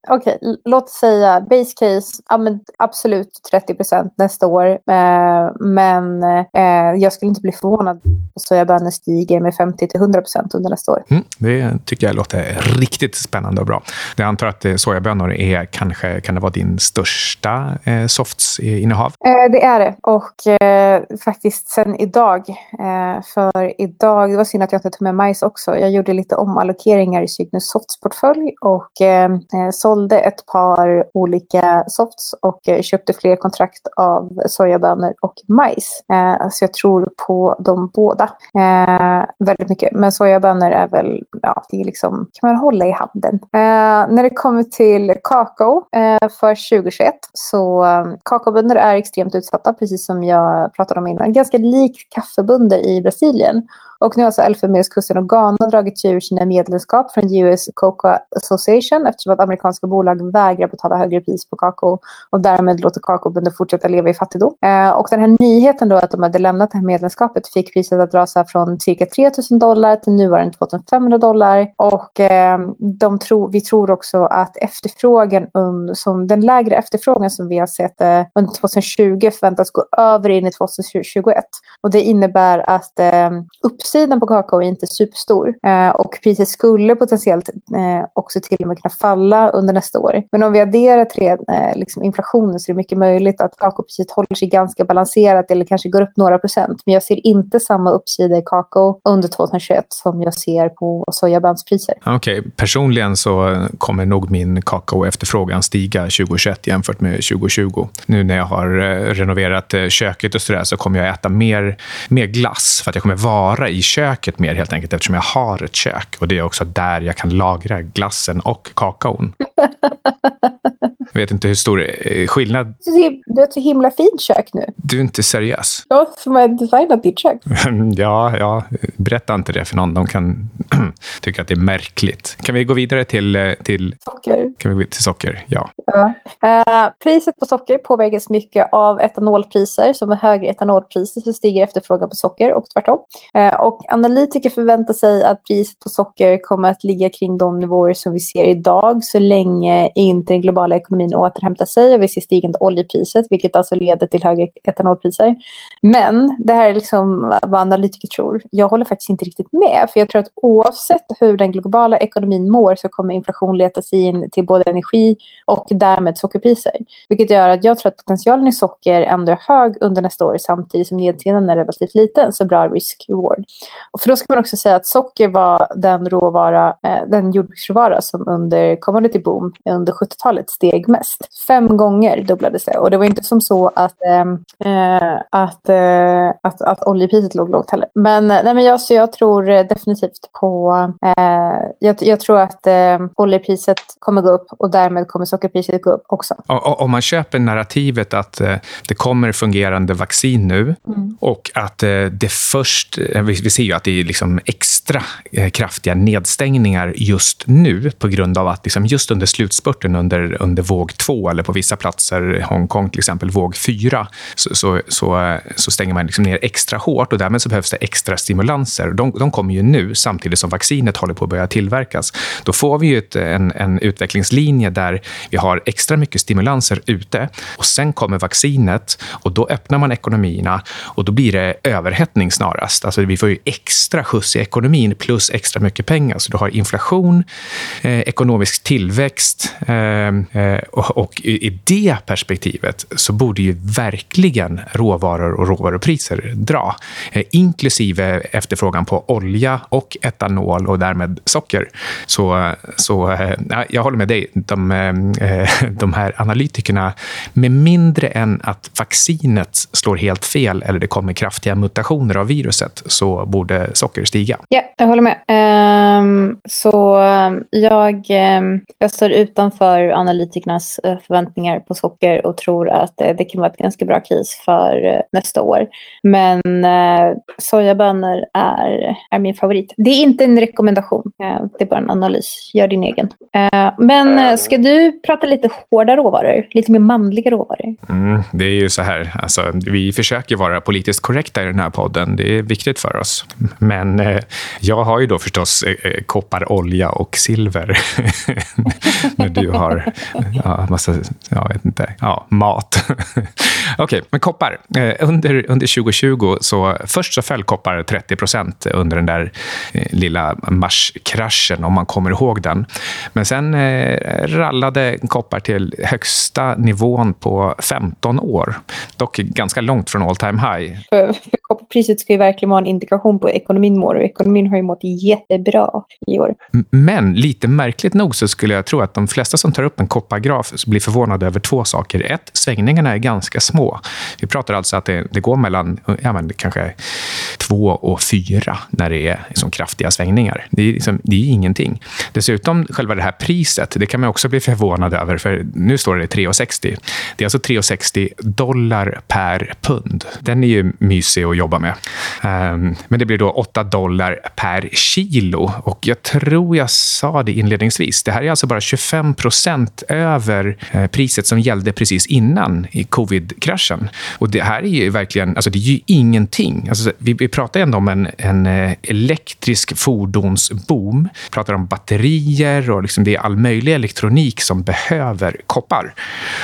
Okej, 0.08 0.38
okay. 0.40 0.56
låt 0.64 0.90
säga 0.90 1.40
base 1.40 1.72
case, 1.76 2.22
ja, 2.28 2.38
men 2.38 2.60
absolut 2.78 3.40
30 3.50 3.74
procent 3.74 4.14
nästa 4.18 4.46
år. 4.46 4.66
Eh, 4.66 5.50
men 5.60 6.22
eh, 6.22 6.94
jag 6.96 7.12
skulle 7.12 7.28
inte 7.28 7.40
bli 7.40 7.52
förvånad 7.52 8.00
om 8.04 8.40
sojabönor 8.40 8.90
stiger 8.90 9.40
med 9.40 9.54
50 9.54 9.88
till 9.88 10.00
100 10.00 10.20
procent 10.20 10.54
under 10.54 10.70
nästa 10.70 10.92
år. 10.92 11.02
Mm, 11.08 11.24
det 11.38 11.78
tycker 11.84 12.06
jag 12.06 12.16
låter 12.16 12.58
riktigt 12.78 13.14
spännande 13.14 13.60
och 13.60 13.66
bra. 13.66 13.82
Jag 14.16 14.26
antar 14.26 14.46
att 14.46 14.64
eh, 14.64 14.74
sojabönor 14.76 15.32
är 15.32 15.64
kanske, 15.64 16.20
kan 16.20 16.34
det 16.34 16.40
vara 16.40 16.52
din 16.52 16.78
största 16.78 17.78
eh, 17.84 18.06
softs-innehav? 18.06 19.12
Eh, 19.24 19.50
det 19.52 19.64
är 19.64 19.78
det. 19.78 19.96
Och 20.02 20.62
eh, 20.62 21.02
faktiskt 21.24 21.68
sen 21.68 21.96
idag 21.96 22.44
för 23.34 23.80
idag. 23.80 24.30
Det 24.30 24.36
var 24.36 24.44
synd 24.44 24.62
att 24.62 24.72
jag 24.72 24.78
inte 24.78 24.90
tog 24.90 25.02
med 25.02 25.14
majs 25.14 25.42
också. 25.42 25.76
Jag 25.76 25.90
gjorde 25.90 26.12
lite 26.12 26.36
omallokeringar 26.36 27.22
i 27.22 27.28
Cygnus 27.28 27.70
Softs 27.70 28.00
portfölj 28.00 28.54
och 28.60 29.00
eh, 29.00 29.30
eh, 29.32 29.70
sålde 29.72 30.18
ett 30.18 30.46
par 30.46 31.04
olika 31.14 31.84
softs 31.86 32.34
och 32.42 32.68
eh, 32.68 32.82
köpte 32.82 33.12
fler 33.12 33.36
kontrakt 33.36 33.86
av 33.96 34.40
sojabönor 34.46 35.14
och 35.20 35.34
majs. 35.48 36.04
Eh, 36.12 36.48
så 36.50 36.64
jag 36.64 36.72
tror 36.72 37.08
på 37.26 37.56
de 37.58 37.90
båda 37.94 38.24
eh, 38.54 39.24
väldigt 39.38 39.68
mycket. 39.68 39.92
Men 39.92 40.12
sojabönor 40.12 40.70
är 40.70 40.88
väl, 40.88 41.22
ja, 41.42 41.64
det 41.70 41.80
är 41.80 41.84
liksom, 41.84 42.30
kan 42.32 42.50
man 42.50 42.56
hålla 42.56 42.86
i 42.86 42.90
handen. 42.90 43.34
Eh, 43.34 44.14
när 44.14 44.22
det 44.22 44.30
kommer 44.30 44.62
till 44.62 45.14
kakao 45.24 45.84
eh, 45.96 46.28
för 46.40 46.68
2021 46.70 47.14
så 47.32 47.84
eh, 47.84 48.06
kakaobönder 48.24 48.76
är 48.76 48.94
extremt 48.96 49.34
utsatta, 49.34 49.72
precis 49.72 50.06
som 50.06 50.24
jag 50.24 50.74
pratade 50.74 51.00
om 51.00 51.06
innan. 51.06 51.32
Ganska 51.32 51.58
likt 51.58 52.14
kaffebönder 52.14 52.86
i 52.86 53.02
Brasilien. 53.02 53.15
Och 53.98 54.16
nu 54.16 54.22
har 54.22 54.26
alltså 54.26 54.42
Elfenbenskusten 54.42 55.16
och 55.16 55.28
Ghana 55.28 55.66
dragit 55.70 55.98
sig 55.98 56.10
ur 56.10 56.20
sina 56.20 56.44
medlemskap 56.44 57.12
från 57.12 57.34
US 57.34 57.68
Cocoa 57.74 58.18
Association 58.36 59.06
eftersom 59.06 59.32
att 59.32 59.40
amerikanska 59.40 59.86
bolag 59.86 60.32
vägrar 60.32 60.68
betala 60.68 60.96
högre 60.96 61.20
pris 61.20 61.50
på 61.50 61.56
kakao 61.56 61.98
och 62.30 62.40
därmed 62.40 62.80
låter 62.80 63.00
kakaobönder 63.00 63.50
fortsätta 63.50 63.88
leva 63.88 64.10
i 64.10 64.14
fattigdom. 64.14 64.54
Eh, 64.64 64.90
och 64.90 65.06
den 65.10 65.20
här 65.20 65.36
nyheten 65.40 65.88
då 65.88 65.96
att 65.96 66.10
de 66.10 66.22
hade 66.22 66.38
lämnat 66.38 66.70
det 66.70 66.78
här 66.78 66.84
medlemskapet 66.84 67.48
fick 67.48 67.74
priset 67.74 68.00
att 68.00 68.14
rasa 68.14 68.44
från 68.44 68.80
cirka 68.80 69.06
3 69.06 69.30
000 69.50 69.58
dollar 69.58 69.96
till 69.96 70.12
nuvarande 70.12 70.52
2 70.58 70.66
500 70.90 71.18
dollar. 71.18 71.68
Och 71.76 72.20
eh, 72.20 72.58
de 72.78 73.18
tro, 73.18 73.48
vi 73.48 73.60
tror 73.60 73.90
också 73.90 74.24
att 74.24 74.56
efterfrågan, 74.56 75.46
um, 75.54 75.94
som 75.94 76.26
den 76.26 76.40
lägre 76.40 76.76
efterfrågan 76.76 77.30
som 77.30 77.48
vi 77.48 77.58
har 77.58 77.66
sett 77.66 78.00
eh, 78.00 78.22
under 78.34 78.54
2020 78.54 79.30
förväntas 79.30 79.70
gå 79.70 79.84
över 79.98 80.28
in 80.28 80.46
i 80.46 80.50
2021. 80.50 81.44
Och 81.80 81.90
det 81.90 82.02
innebär 82.02 82.70
att 82.70 83.00
eh, 83.14 83.30
uppsidan 83.62 84.20
på 84.20 84.26
kakao 84.26 84.62
är 84.62 84.66
inte 84.66 84.86
superstor 84.86 85.54
eh, 85.66 85.88
och 85.88 86.18
priset 86.22 86.48
skulle 86.48 86.96
potentiellt 86.96 87.48
eh, 87.48 88.08
också 88.12 88.40
till 88.40 88.58
och 88.60 88.66
med 88.66 88.82
kunna 88.82 88.94
falla 89.00 89.50
under 89.50 89.74
nästa 89.74 89.98
år. 89.98 90.22
Men 90.32 90.42
om 90.42 90.52
vi 90.52 90.60
adderar 90.60 91.04
tre, 91.04 91.28
eh, 91.28 91.76
liksom 91.76 92.02
inflationen 92.02 92.60
så 92.60 92.70
är 92.70 92.74
det 92.74 92.76
mycket 92.76 92.98
möjligt 92.98 93.40
att 93.40 93.56
kakaopriset 93.58 94.10
håller 94.10 94.34
sig 94.34 94.48
ganska 94.48 94.84
balanserat 94.84 95.50
eller 95.50 95.64
kanske 95.64 95.88
går 95.88 96.02
upp 96.02 96.16
några 96.16 96.38
procent. 96.38 96.82
Men 96.86 96.94
jag 96.94 97.02
ser 97.02 97.26
inte 97.26 97.60
samma 97.60 97.90
uppsida 97.90 98.38
i 98.38 98.42
kakao 98.46 99.00
under 99.04 99.28
2021 99.28 99.86
som 99.88 100.22
jag 100.22 100.34
ser 100.34 100.68
på 100.68 101.04
sojabönspriser. 101.12 101.94
Okej, 102.04 102.40
okay. 102.40 102.50
personligen 102.56 103.16
så 103.16 103.66
kommer 103.78 104.06
nog 104.06 104.30
min 104.30 104.62
kakaoefterfrågan 104.62 105.62
stiga 105.62 106.02
2021 106.02 106.66
jämfört 106.66 107.00
med 107.00 107.12
2020. 107.12 107.88
Nu 108.06 108.24
när 108.24 108.36
jag 108.36 108.44
har 108.44 108.78
eh, 108.78 109.14
renoverat 109.14 109.74
eh, 109.74 109.88
köket 109.88 110.34
och 110.34 110.42
så 110.42 110.52
där 110.52 110.64
så 110.64 110.76
kommer 110.76 110.98
jag 110.98 111.08
äta 111.08 111.28
mer, 111.28 111.76
mer 112.08 112.26
glass 112.26 112.80
för 112.84 112.90
att 112.90 112.95
jag 112.96 113.02
kommer 113.02 113.16
vara 113.16 113.68
i 113.68 113.82
köket 113.82 114.38
mer 114.38 114.54
helt 114.54 114.72
enkelt 114.72 114.92
eftersom 114.92 115.14
jag 115.14 115.22
har 115.22 115.62
ett 115.62 115.74
kök. 115.74 116.16
Och 116.20 116.28
det 116.28 116.38
är 116.38 116.42
också 116.42 116.64
där 116.64 117.00
jag 117.00 117.16
kan 117.16 117.30
lagra 117.30 117.82
glassen 117.82 118.40
och 118.40 118.68
kakaon. 118.74 119.32
Jag 121.12 121.14
vet 121.20 121.30
inte 121.30 121.48
hur 121.48 121.54
stor 121.54 121.86
eh, 122.06 122.26
skillnad... 122.26 122.74
Du 122.84 123.22
har 123.36 123.42
ett 123.42 123.52
så 123.52 123.60
himla 123.60 123.90
fint 123.90 124.20
kök 124.20 124.50
nu. 124.54 124.64
Du 124.76 124.96
är 124.96 125.00
inte 125.00 125.22
seriös. 125.22 125.82
Ja, 125.88 126.10
som 126.18 126.34
har 126.36 126.48
designat 126.48 127.02
ditt 127.02 127.18
kök. 127.18 127.40
ja, 127.96 128.38
ja, 128.38 128.62
berätta 128.96 129.34
inte 129.34 129.52
det 129.52 129.64
för 129.64 129.76
någon. 129.76 129.94
De 129.94 130.06
kan 130.06 130.50
tycka 131.20 131.42
att 131.42 131.48
det 131.48 131.54
är 131.54 131.58
märkligt. 131.58 132.36
Kan 132.42 132.54
vi 132.54 132.64
gå 132.64 132.74
vidare 132.74 133.04
till... 133.04 133.36
Eh, 133.36 133.52
till 133.52 133.94
socker. 134.04 134.52
Kan 134.58 134.76
vi 134.76 134.84
gå 134.84 134.90
till 134.90 135.02
socker? 135.02 135.44
Ja. 135.46 135.70
ja. 135.86 136.14
Uh, 136.44 136.92
priset 137.02 137.36
på 137.38 137.46
socker 137.46 137.78
påverkas 137.78 138.30
mycket 138.30 138.68
av 138.72 139.00
etanolpriser. 139.00 139.92
Så 139.92 140.06
med 140.06 140.18
högre 140.18 140.46
etanolpriser 140.46 141.20
så 141.20 141.32
stiger 141.32 141.64
efterfrågan 141.64 142.08
på 142.08 142.16
socker 142.16 142.52
och 142.52 142.64
tvärtom 142.70 142.85
tvärtom. 142.86 143.04
Eh, 143.34 143.60
och 143.60 143.80
analytiker 143.88 144.50
förväntar 144.50 144.94
sig 144.94 145.24
att 145.24 145.44
priset 145.44 145.80
på 145.80 145.88
socker 145.88 146.38
kommer 146.42 146.70
att 146.70 146.84
ligga 146.84 147.10
kring 147.10 147.38
de 147.38 147.58
nivåer 147.58 147.94
som 147.94 148.12
vi 148.12 148.20
ser 148.20 148.44
idag 148.44 149.04
så 149.04 149.18
länge 149.18 149.90
inte 149.94 150.32
den 150.32 150.40
globala 150.40 150.76
ekonomin 150.76 151.14
återhämtar 151.14 151.66
sig 151.66 151.94
och 151.94 152.02
vi 152.02 152.08
ser 152.08 152.20
stigande 152.20 152.58
oljepriset 152.58 153.26
vilket 153.30 153.56
alltså 153.56 153.74
leder 153.74 154.06
till 154.06 154.24
högre 154.24 154.48
etanolpriser. 154.64 155.36
Men 155.82 156.36
det 156.38 156.52
här 156.52 156.70
är 156.70 156.74
liksom 156.74 157.34
vad 157.42 157.60
analytiker 157.60 158.08
tror. 158.08 158.42
Jag 158.50 158.68
håller 158.68 158.84
faktiskt 158.84 159.10
inte 159.10 159.24
riktigt 159.24 159.52
med 159.52 159.88
för 159.92 160.00
jag 160.00 160.08
tror 160.08 160.20
att 160.20 160.32
oavsett 160.34 161.06
hur 161.20 161.36
den 161.36 161.52
globala 161.52 161.98
ekonomin 161.98 162.50
mår 162.50 162.74
så 162.74 162.88
kommer 162.88 163.14
inflation 163.14 163.58
leta 163.58 163.82
sig 163.82 164.00
in 164.00 164.30
till 164.30 164.46
både 164.46 164.70
energi 164.70 165.16
och 165.44 165.66
därmed 165.70 166.18
sockerpriser. 166.18 166.76
Vilket 167.08 167.30
gör 167.30 167.48
att 167.48 167.64
jag 167.64 167.78
tror 167.78 167.90
att 167.92 167.96
potentialen 167.96 168.46
i 168.46 168.52
socker 168.52 169.02
ändå 169.02 169.32
är 169.32 169.38
hög 169.40 169.76
under 169.80 170.02
nästa 170.02 170.24
år 170.24 170.36
samtidigt 170.40 170.88
som 170.88 170.96
nedsidan 170.96 171.50
är 171.50 171.56
relativt 171.56 171.94
liten. 171.94 172.32
Så 172.32 172.44
bra 172.44 172.68
risk-reward. 172.76 173.44
För 174.00 174.08
då 174.08 174.16
ska 174.16 174.26
man 174.28 174.38
också 174.38 174.56
säga 174.56 174.76
att 174.76 174.86
socker 174.86 175.28
var 175.28 175.66
den 175.76 176.08
råvara, 176.08 176.76
eh, 176.82 177.08
den 177.08 177.32
jordbruksråvara 177.32 178.00
som 178.00 178.28
under 178.28 178.76
commodity 178.76 179.18
boom 179.18 179.52
under 179.70 179.92
70-talet 179.92 180.50
steg 180.50 180.88
mest. 180.88 181.28
Fem 181.46 181.76
gånger 181.76 182.22
dubblades 182.22 182.64
det 182.64 182.78
och 182.78 182.90
det 182.90 182.96
var 182.96 183.04
inte 183.04 183.24
som 183.24 183.40
så 183.40 183.68
att, 183.74 184.02
eh, 184.64 185.16
att, 185.30 185.68
eh, 185.68 186.28
att, 186.42 186.62
att 186.62 186.82
oljepriset 186.86 187.34
låg 187.34 187.50
lågt 187.50 187.70
heller. 187.70 187.88
Men, 187.94 188.26
nej, 188.26 188.54
men 188.54 188.64
jag, 188.64 188.80
så 188.80 188.94
jag 188.94 189.12
tror 189.12 189.64
definitivt 189.64 190.32
på, 190.40 190.72
eh, 191.02 191.54
jag, 191.78 191.96
jag, 192.00 192.20
tror 192.20 192.38
att 192.38 192.66
oljepriset 193.14 193.80
kommer 193.98 194.22
gå 194.22 194.30
upp 194.30 194.46
och 194.58 194.70
därmed 194.70 195.08
kommer 195.08 195.26
sockerpriset 195.26 195.82
gå 195.82 195.90
upp 195.90 196.04
också. 196.06 196.34
Om 196.46 196.90
man 196.90 197.02
köper 197.02 197.38
narrativet 197.38 198.14
att 198.14 198.40
det 198.88 198.94
kommer 198.94 199.32
fungerande 199.32 199.94
vaccin 199.94 200.48
nu 200.48 200.74
mm. 200.86 201.16
och 201.20 201.50
att 201.54 201.78
det 202.10 202.32
först, 202.56 202.98
eh, 202.98 203.22
vi, 203.22 203.50
ser 203.50 203.62
ju 203.62 203.72
att 203.72 203.84
det 203.84 204.00
är 204.00 204.04
liksom 204.04 204.40
extra 204.44 205.02
eh, 205.32 205.50
kraftiga 205.50 205.94
nedstängningar 205.94 206.92
just 206.96 207.42
nu 207.46 207.90
på 207.90 208.08
grund 208.08 208.38
av 208.38 208.48
att 208.48 208.64
liksom 208.64 208.86
just 208.86 209.10
under 209.10 209.26
slutspurten 209.26 209.96
under, 209.96 210.42
under 210.42 210.62
våg 210.62 210.96
två 210.96 211.30
eller 211.30 211.42
på 211.42 211.52
vissa 211.52 211.76
platser, 211.76 212.40
Hongkong 212.48 212.90
till 212.90 212.98
exempel, 212.98 213.30
våg 213.30 213.56
fyra, 213.56 214.08
så, 214.34 214.54
så, 214.54 214.80
så, 214.88 215.20
eh, 215.20 215.40
så 215.56 215.70
stänger 215.70 215.94
man 215.94 216.06
liksom 216.06 216.24
ner 216.24 216.38
extra 216.42 216.78
hårt 216.78 217.12
och 217.12 217.18
därmed 217.18 217.42
så 217.42 217.48
behövs 217.48 217.70
det 217.70 217.76
extra 217.76 218.16
stimulanser. 218.16 218.90
De, 218.90 219.10
de 219.18 219.30
kommer 219.30 219.54
ju 219.54 219.62
nu 219.62 219.94
samtidigt 219.94 220.38
som 220.38 220.50
vaccinet 220.50 220.96
håller 220.96 221.14
på 221.14 221.24
att 221.24 221.30
börja 221.30 221.46
tillverkas. 221.46 222.12
Då 222.42 222.52
får 222.52 222.78
vi 222.78 222.86
ju 222.86 222.98
ett, 222.98 223.16
en, 223.16 223.52
en 223.52 223.78
utvecklingslinje 223.78 224.70
där 224.70 225.00
vi 225.30 225.36
har 225.36 225.62
extra 225.66 225.96
mycket 225.96 226.20
stimulanser 226.20 226.80
ute 226.86 227.28
och 227.56 227.66
sen 227.66 227.92
kommer 227.92 228.18
vaccinet 228.18 229.02
och 229.08 229.32
då 229.32 229.46
öppnar 229.50 229.78
man 229.78 229.92
ekonomierna 229.92 230.62
och 230.96 231.04
då 231.04 231.12
blir 231.12 231.32
det 231.32 231.54
överhettning 231.62 232.30
snarast. 232.46 232.84
Alltså 232.84 233.02
vi 233.04 233.16
får 233.16 233.28
ju 233.28 233.38
extra 233.44 234.04
skjuts 234.04 234.36
i 234.36 234.38
ekonomin 234.38 234.94
plus 234.94 235.30
extra 235.30 235.60
mycket 235.60 235.86
pengar. 235.86 236.18
Så 236.18 236.32
du 236.32 236.38
har 236.38 236.48
inflation, 236.48 237.24
eh, 237.82 238.00
ekonomisk 238.00 238.62
tillväxt 238.62 239.54
eh, 239.66 239.76
eh, 240.42 240.58
och, 240.72 240.96
och 240.96 241.20
i, 241.24 241.46
i 241.46 241.58
det 241.64 241.96
perspektivet 242.06 242.86
så 242.96 243.12
borde 243.12 243.42
ju 243.42 243.56
verkligen 243.76 244.60
råvaror 244.72 245.32
och 245.32 245.48
råvarupriser 245.48 246.32
dra, 246.34 246.76
eh, 247.12 247.22
inklusive 247.30 248.20
efterfrågan 248.32 248.84
på 248.84 249.04
olja 249.10 249.60
och 249.68 249.96
etanol 250.02 250.66
och 250.66 250.78
därmed 250.78 251.20
socker. 251.24 251.68
Så, 252.06 252.52
så 252.76 253.10
eh, 253.12 253.34
jag 253.68 253.82
håller 253.82 253.98
med 253.98 254.08
dig. 254.08 254.26
De, 254.34 254.70
eh, 254.70 255.48
de 255.70 255.92
här 255.92 256.12
analytikerna, 256.16 256.92
med 257.32 257.50
mindre 257.50 258.08
än 258.08 258.40
att 258.42 258.70
vaccinet 258.78 259.68
slår 259.72 259.96
helt 259.96 260.24
fel 260.24 260.62
eller 260.66 260.78
det 260.78 260.86
kommer 260.86 261.12
kraftiga 261.12 261.54
mutationer 261.54 262.16
av 262.16 262.26
viruset, 262.36 262.82
så 262.86 263.26
borde 263.26 263.70
socker 263.74 264.04
stiga. 264.04 264.38
Ja, 264.48 264.62
jag 264.76 264.86
håller 264.86 265.02
med. 265.02 265.16
Eh, 265.28 265.85
Um, 265.98 266.40
så 266.48 266.98
jag, 267.50 267.94
um, 268.38 268.60
jag 268.78 268.90
står 268.90 269.10
utanför 269.10 269.90
analytikernas 269.90 270.80
uh, 270.86 270.98
förväntningar 271.06 271.60
på 271.60 271.74
socker 271.74 272.26
och 272.26 272.36
tror 272.36 272.68
att 272.68 273.00
uh, 273.04 273.16
det 273.18 273.24
kan 273.24 273.40
vara 273.40 273.50
ett 273.50 273.58
ganska 273.58 273.84
bra 273.84 274.00
case 274.00 274.42
för 274.44 274.84
uh, 274.84 275.00
nästa 275.12 275.42
år. 275.42 275.66
Men 276.02 276.42
sojabönor 277.38 278.24
är, 278.34 278.96
är 279.10 279.18
min 279.18 279.34
favorit. 279.34 279.74
Det 279.76 279.90
är 279.90 280.02
inte 280.02 280.24
en 280.24 280.40
rekommendation, 280.40 281.12
det 281.58 281.64
är 281.64 281.66
bara 281.66 281.80
en 281.80 281.90
analys. 281.90 282.50
Gör 282.54 282.68
din 282.68 282.82
egen. 282.82 283.08
Men 283.78 284.38
ska 284.38 284.58
du 284.58 285.00
prata 285.06 285.26
lite 285.26 285.48
hårda 285.70 285.96
råvaror? 285.96 286.46
Lite 286.50 286.72
mer 286.72 286.78
manliga 286.78 287.30
råvaror? 287.30 287.74
Mm, 287.88 288.22
det 288.32 288.44
är 288.44 288.50
ju 288.50 288.68
så 288.68 288.82
här, 288.82 289.10
alltså, 289.22 289.42
vi 289.54 289.92
försöker 289.92 290.36
vara 290.36 290.60
politiskt 290.60 291.02
korrekta 291.02 291.42
i 291.42 291.44
den 291.44 291.58
här 291.58 291.70
podden. 291.70 292.16
Det 292.16 292.38
är 292.38 292.42
viktigt 292.42 292.78
för 292.78 292.96
oss. 292.96 293.24
Men 293.58 294.02
jag 294.60 294.84
har 294.84 295.00
ju 295.00 295.06
då 295.06 295.18
förstås 295.18 295.64
Eh, 295.86 296.02
koppar, 296.06 296.52
olja 296.52 296.90
och 296.90 297.16
silver. 297.16 297.78
När 299.16 299.28
du 299.28 299.50
har 299.50 299.92
ja, 300.44 300.66
massa, 300.70 300.94
jag 301.28 301.48
vet 301.48 301.64
inte, 301.64 301.94
ja, 302.00 302.26
mat. 302.28 302.84
Okej, 303.78 303.84
okay, 303.84 304.02
men 304.10 304.20
koppar. 304.20 304.58
Eh, 304.76 305.08
under, 305.08 305.50
under 305.50 305.74
2020 305.74 306.36
så 306.40 306.76
först 306.84 307.14
så 307.14 307.22
föll 307.22 307.42
koppar 307.42 307.82
30 307.82 308.16
procent 308.16 308.66
under 308.66 308.96
den 308.96 309.06
där 309.06 309.32
eh, 309.72 309.86
lilla 309.90 310.36
marskraschen, 310.48 311.64
om 311.64 311.72
man 311.72 311.86
kommer 311.86 312.10
ihåg 312.10 312.42
den. 312.42 312.66
Men 313.12 313.24
sen 313.24 313.54
eh, 313.54 314.26
rallade 314.26 314.98
koppar 315.08 315.40
till 315.40 315.74
högsta 315.84 316.54
nivån 316.54 317.14
på 317.14 317.54
15 317.58 318.20
år. 318.20 318.54
Dock 318.96 319.16
ganska 319.16 319.60
långt 319.60 319.90
från 319.90 320.02
all 320.02 320.16
time 320.16 320.40
high. 320.40 320.78
För, 320.88 321.12
för 321.12 321.30
kopparpriset 321.40 322.00
ska 322.00 322.12
ju 322.12 322.18
verkligen 322.18 322.50
vara 322.50 322.60
en 322.60 322.66
indikation 322.66 323.18
på 323.18 323.26
hur 323.26 323.34
ekonomin 323.34 323.78
mår 323.78 323.94
och 323.94 324.02
ekonomin 324.02 324.46
har 324.46 324.56
ju 324.56 324.62
mått 324.62 324.80
jättebra 324.82 325.75
i 326.06 326.18
år. 326.18 326.34
Men 326.70 327.14
lite 327.14 327.48
märkligt 327.48 327.94
nog 327.94 328.14
så 328.14 328.28
skulle 328.28 328.54
jag 328.54 328.66
tro 328.66 328.80
att 328.80 328.94
de 328.94 329.08
flesta 329.08 329.36
som 329.36 329.52
tar 329.52 329.62
upp 329.62 329.80
en 329.80 329.88
koppargraf 329.88 330.64
blir 330.66 330.80
förvånade 330.80 331.26
över 331.26 331.40
två 331.40 331.64
saker. 331.64 332.12
Ett, 332.12 332.30
svängningarna 332.32 332.92
är 332.92 332.98
ganska 332.98 333.40
små. 333.40 333.80
Vi 334.20 334.26
pratar 334.26 334.54
alltså 334.54 334.76
att 334.76 334.84
det, 334.84 335.06
det 335.10 335.20
går 335.20 335.36
mellan 335.36 335.80
ja, 336.02 336.12
men 336.12 336.32
kanske 336.36 336.74
två 337.38 337.66
och 337.66 338.02
fyra 338.02 338.58
när 338.70 338.90
det 338.90 339.08
är 339.08 339.24
liksom 339.28 339.50
kraftiga 339.50 339.90
svängningar. 339.90 340.46
Det 340.50 340.62
är, 340.62 340.72
liksom, 340.72 341.00
det 341.04 341.16
är 341.16 341.32
ingenting. 341.32 341.82
Dessutom, 342.12 342.66
själva 342.70 342.94
det 342.94 343.02
här 343.02 343.12
priset, 343.12 343.76
det 343.76 343.86
kan 343.86 344.00
man 344.00 344.10
också 344.10 344.28
bli 344.28 344.40
förvånad 344.40 344.94
över, 344.94 345.18
för 345.18 345.46
nu 345.54 345.78
står 345.78 345.96
det 345.96 346.06
3,60. 346.06 346.76
Det 347.16 347.24
är 347.24 347.26
alltså 347.26 347.38
3,60 347.38 348.08
dollar 348.18 349.00
per 349.08 349.54
pund. 349.60 350.04
Den 350.20 350.44
är 350.44 350.48
ju 350.48 350.72
mysig 350.78 351.24
att 351.24 351.36
jobba 351.36 351.58
med. 351.58 351.74
Um, 352.24 352.76
men 352.88 352.98
det 352.98 353.06
blir 353.06 353.18
då 353.18 353.30
8 353.30 353.64
dollar 353.64 354.20
per 354.36 354.68
kilo. 354.72 355.52
Och 355.66 355.86
jag 355.86 356.02
tror 356.02 356.56
jag 356.56 356.70
sa 356.70 357.22
det 357.22 357.32
inledningsvis. 357.32 358.02
Det 358.02 358.12
här 358.12 358.22
är 358.22 358.30
alltså 358.30 358.46
bara 358.46 358.60
25 358.60 359.14
procent 359.14 359.82
över 359.88 360.56
eh, 360.70 360.86
priset 360.86 361.26
som 361.26 361.40
gällde 361.40 361.72
precis 361.72 362.06
innan 362.06 362.66
i 362.70 362.84
covid-kraschen. 362.84 363.88
Och 364.18 364.30
det 364.30 364.42
här 364.42 364.62
är 364.62 364.68
ju 364.68 364.90
verkligen, 364.90 365.36
alltså 365.36 365.50
det 365.50 365.58
är 365.58 365.60
ju 365.60 365.80
ingenting. 365.86 366.66
Alltså, 366.68 366.92
vi, 366.98 367.12
vi 367.12 367.28
pratar 367.28 367.60
ändå 367.60 367.78
om 367.78 367.88
en, 367.88 368.08
en 368.18 368.46
eh, 368.46 368.72
elektrisk 368.82 369.76
fordonsboom. 369.76 371.08
Vi 371.24 371.30
pratar 371.30 371.54
om 371.54 371.66
batterier 371.66 372.70
och 372.70 372.82
liksom 372.82 373.04
det 373.04 373.14
är 373.14 373.20
all 373.20 373.36
möjlig 373.36 373.74
elektronik 373.74 374.40
som 374.40 374.62
behöver 374.62 375.40
koppar. 375.46 375.94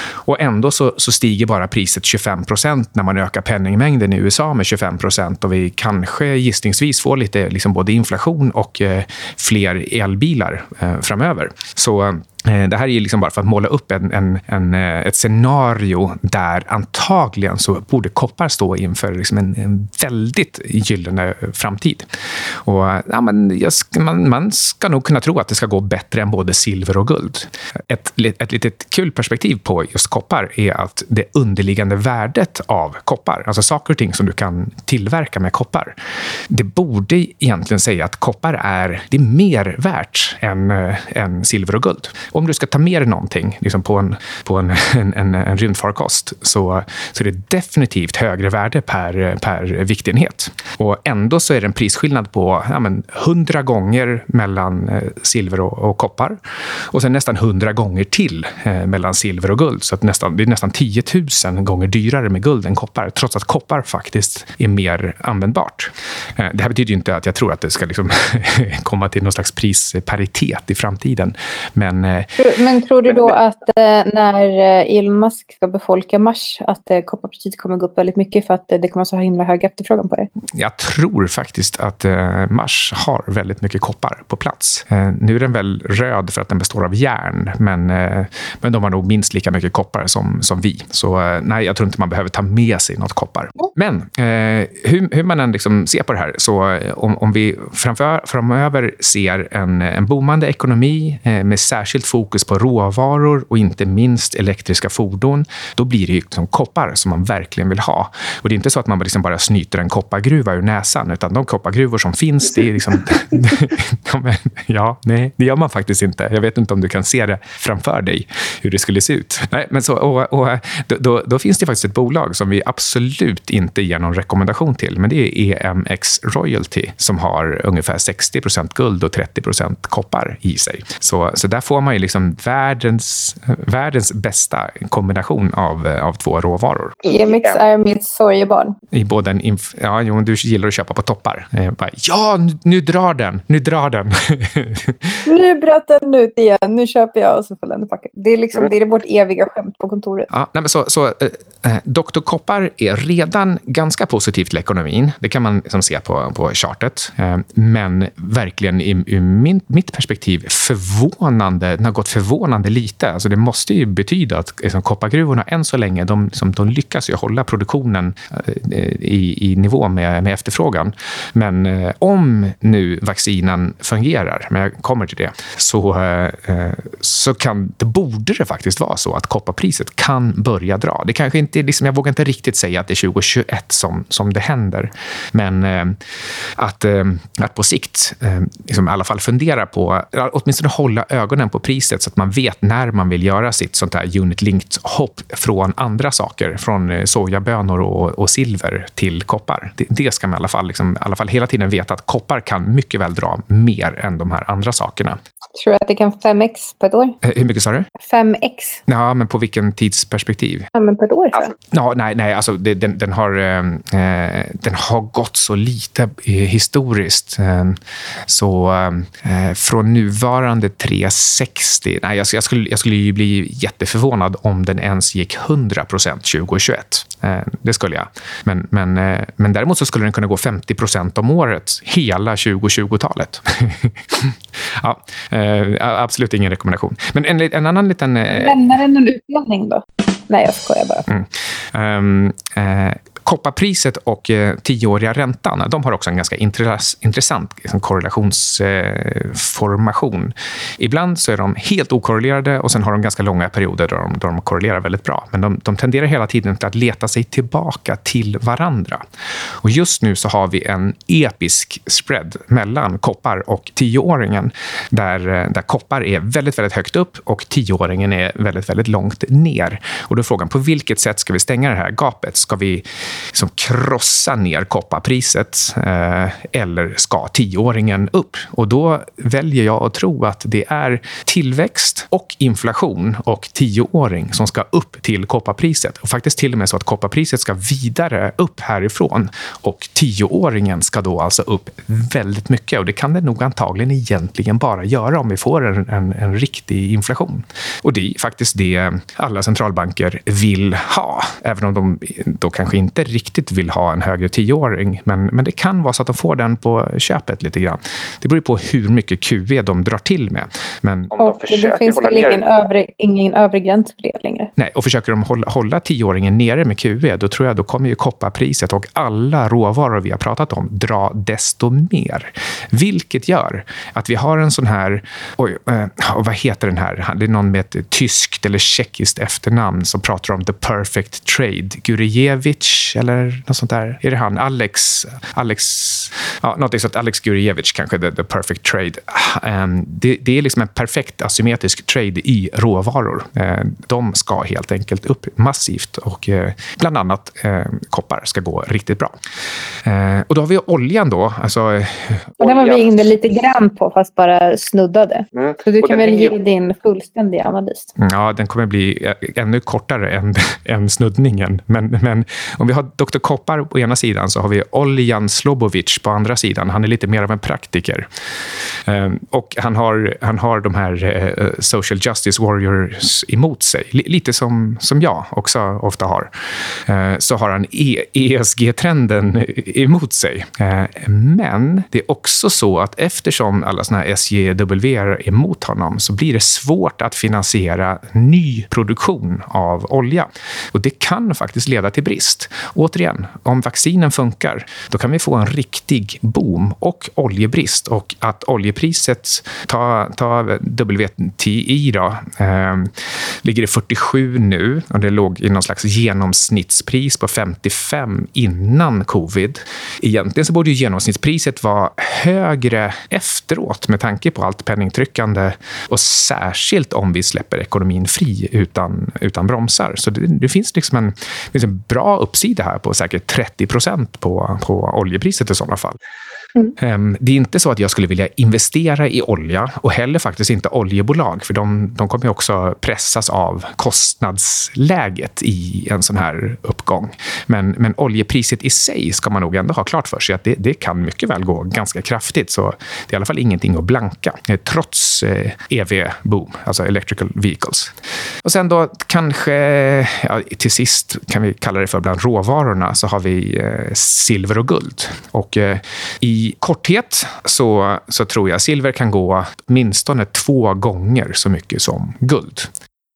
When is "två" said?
136.13-136.41, 460.25-460.75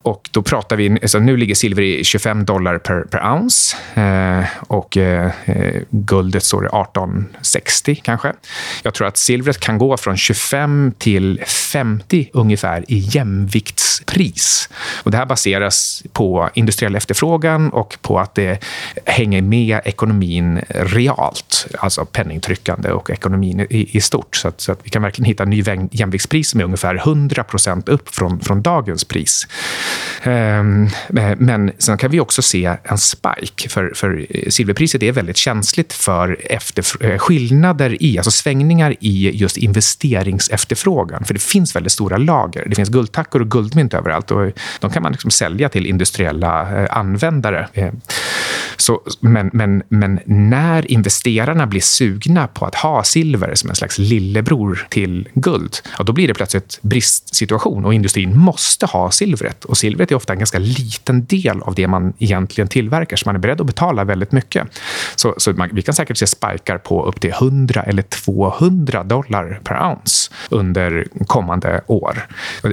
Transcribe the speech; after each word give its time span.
Och 0.06 0.28
då 0.32 0.42
pratar 0.42 0.76
vi, 0.76 0.90
alltså 0.90 1.18
nu 1.18 1.36
ligger 1.36 1.54
silver 1.54 1.82
i 1.82 2.04
25 2.04 2.44
dollar 2.44 2.78
per, 2.78 3.00
per 3.00 3.32
ounce 3.32 3.76
eh, 3.94 4.44
och 4.60 4.96
eh, 4.96 5.30
eh 5.44 5.82
guldet 5.90 6.44
står 6.44 6.64
i 6.64 6.66
1860 6.66 7.94
kanske. 8.02 8.32
Jag 8.82 8.94
tror 8.94 9.06
att 9.06 9.16
silvret 9.16 9.60
kan 9.60 9.78
gå 9.78 9.96
från 9.96 10.16
25 10.16 10.92
till 10.98 11.40
50 11.46 12.30
ungefär 12.32 12.84
i 12.88 12.98
jämviktspris. 12.98 14.68
Och 15.02 15.10
det 15.10 15.16
här 15.16 15.26
baseras 15.26 16.02
på 16.12 16.50
industriell 16.54 16.96
efterfrågan 16.96 17.70
och 17.70 17.98
på 18.02 18.18
att 18.18 18.34
det 18.34 18.64
hänger 19.04 19.42
med 19.42 19.80
ekonomin 19.84 20.60
realt, 20.68 21.66
alltså 21.78 22.04
penningtryckande 22.04 22.90
och 22.90 23.10
ekonomin 23.10 23.60
i, 23.60 23.96
i 23.96 24.00
stort. 24.00 24.36
Så 24.36 24.48
att, 24.48 24.60
så 24.60 24.72
att, 24.72 24.78
vi 24.82 24.90
kan 24.90 25.02
verkligen 25.02 25.26
hitta 25.26 25.42
en 25.42 25.50
ny 25.50 25.64
jämviktspris 25.90 26.50
som 26.50 26.60
är 26.60 26.64
ungefär 26.64 26.94
100 26.94 27.44
upp 27.86 28.14
från, 28.14 28.40
från 28.40 28.62
dagens 28.62 29.04
pris. 29.04 29.46
Ehm, 30.22 30.88
eh, 31.16 31.36
men 31.38 31.72
sen 31.78 31.98
kan 31.98 32.10
vi 32.10 32.20
också 32.20 32.42
se 32.42 32.76
en 32.82 32.98
spike, 32.98 33.68
för, 33.68 33.92
för 33.94 34.26
eh, 34.30 34.48
silverpriset 34.50 35.02
är 35.02 35.12
väldigt 35.12 35.36
känsligt 35.36 35.92
för 35.92 36.38
efter, 36.50 37.04
eh, 37.04 37.18
skillnader 37.18 38.02
i, 38.02 38.18
alltså 38.18 38.30
svängningar 38.30 38.94
i 39.00 39.30
just 39.34 39.56
investeringsefterfrågan. 39.56 41.24
För 41.24 41.34
det 41.34 41.42
finns 41.42 41.76
väldigt 41.76 41.92
stora 41.92 42.16
lager. 42.16 42.64
Det 42.68 42.76
finns 42.76 42.88
guldtackor 42.88 43.40
och 43.40 43.50
guldmynt 43.50 43.94
överallt 43.94 44.30
och 44.30 44.52
de 44.80 44.90
kan 44.90 45.02
man 45.02 45.12
liksom 45.12 45.30
sälja 45.30 45.68
till 45.68 45.86
industriella 45.86 46.86
användare. 46.88 47.68
Ehm, 47.74 48.00
så, 48.86 49.00
men, 49.20 49.50
men, 49.52 49.82
men 49.88 50.20
när 50.24 50.90
investerarna 50.92 51.66
blir 51.66 51.80
sugna 51.80 52.46
på 52.46 52.66
att 52.66 52.74
ha 52.74 53.04
silver 53.04 53.54
som 53.54 53.70
en 53.70 53.76
slags 53.76 53.98
lillebror 53.98 54.86
till 54.90 55.28
guld, 55.34 55.76
ja, 55.98 56.04
då 56.04 56.12
blir 56.12 56.28
det 56.28 56.34
plötsligt 56.34 56.78
bristsituation 56.82 57.84
och 57.84 57.94
industrin 57.94 58.38
måste 58.38 58.86
ha 58.86 59.10
silvret. 59.10 59.64
Och 59.64 59.78
silvret 59.78 60.10
är 60.10 60.14
ofta 60.14 60.32
en 60.32 60.38
ganska 60.38 60.58
liten 60.58 61.24
del 61.24 61.62
av 61.62 61.74
det 61.74 61.88
man 61.88 62.12
egentligen 62.18 62.68
tillverkar, 62.68 63.16
så 63.16 63.28
man 63.28 63.34
är 63.34 63.40
beredd 63.40 63.60
att 63.60 63.66
betala 63.66 64.04
väldigt 64.04 64.32
mycket. 64.32 64.68
Så, 65.16 65.34
så 65.36 65.52
man, 65.52 65.68
vi 65.72 65.82
kan 65.82 65.94
säkert 65.94 66.16
se 66.16 66.26
spikar 66.26 66.78
på 66.78 67.06
upp 67.06 67.20
till 67.20 67.30
100 67.30 67.82
eller 67.82 68.02
200 68.02 69.04
dollar 69.04 69.60
per 69.64 69.90
ounce 69.90 70.32
under 70.50 71.06
kommande 71.26 71.80
år. 71.86 72.26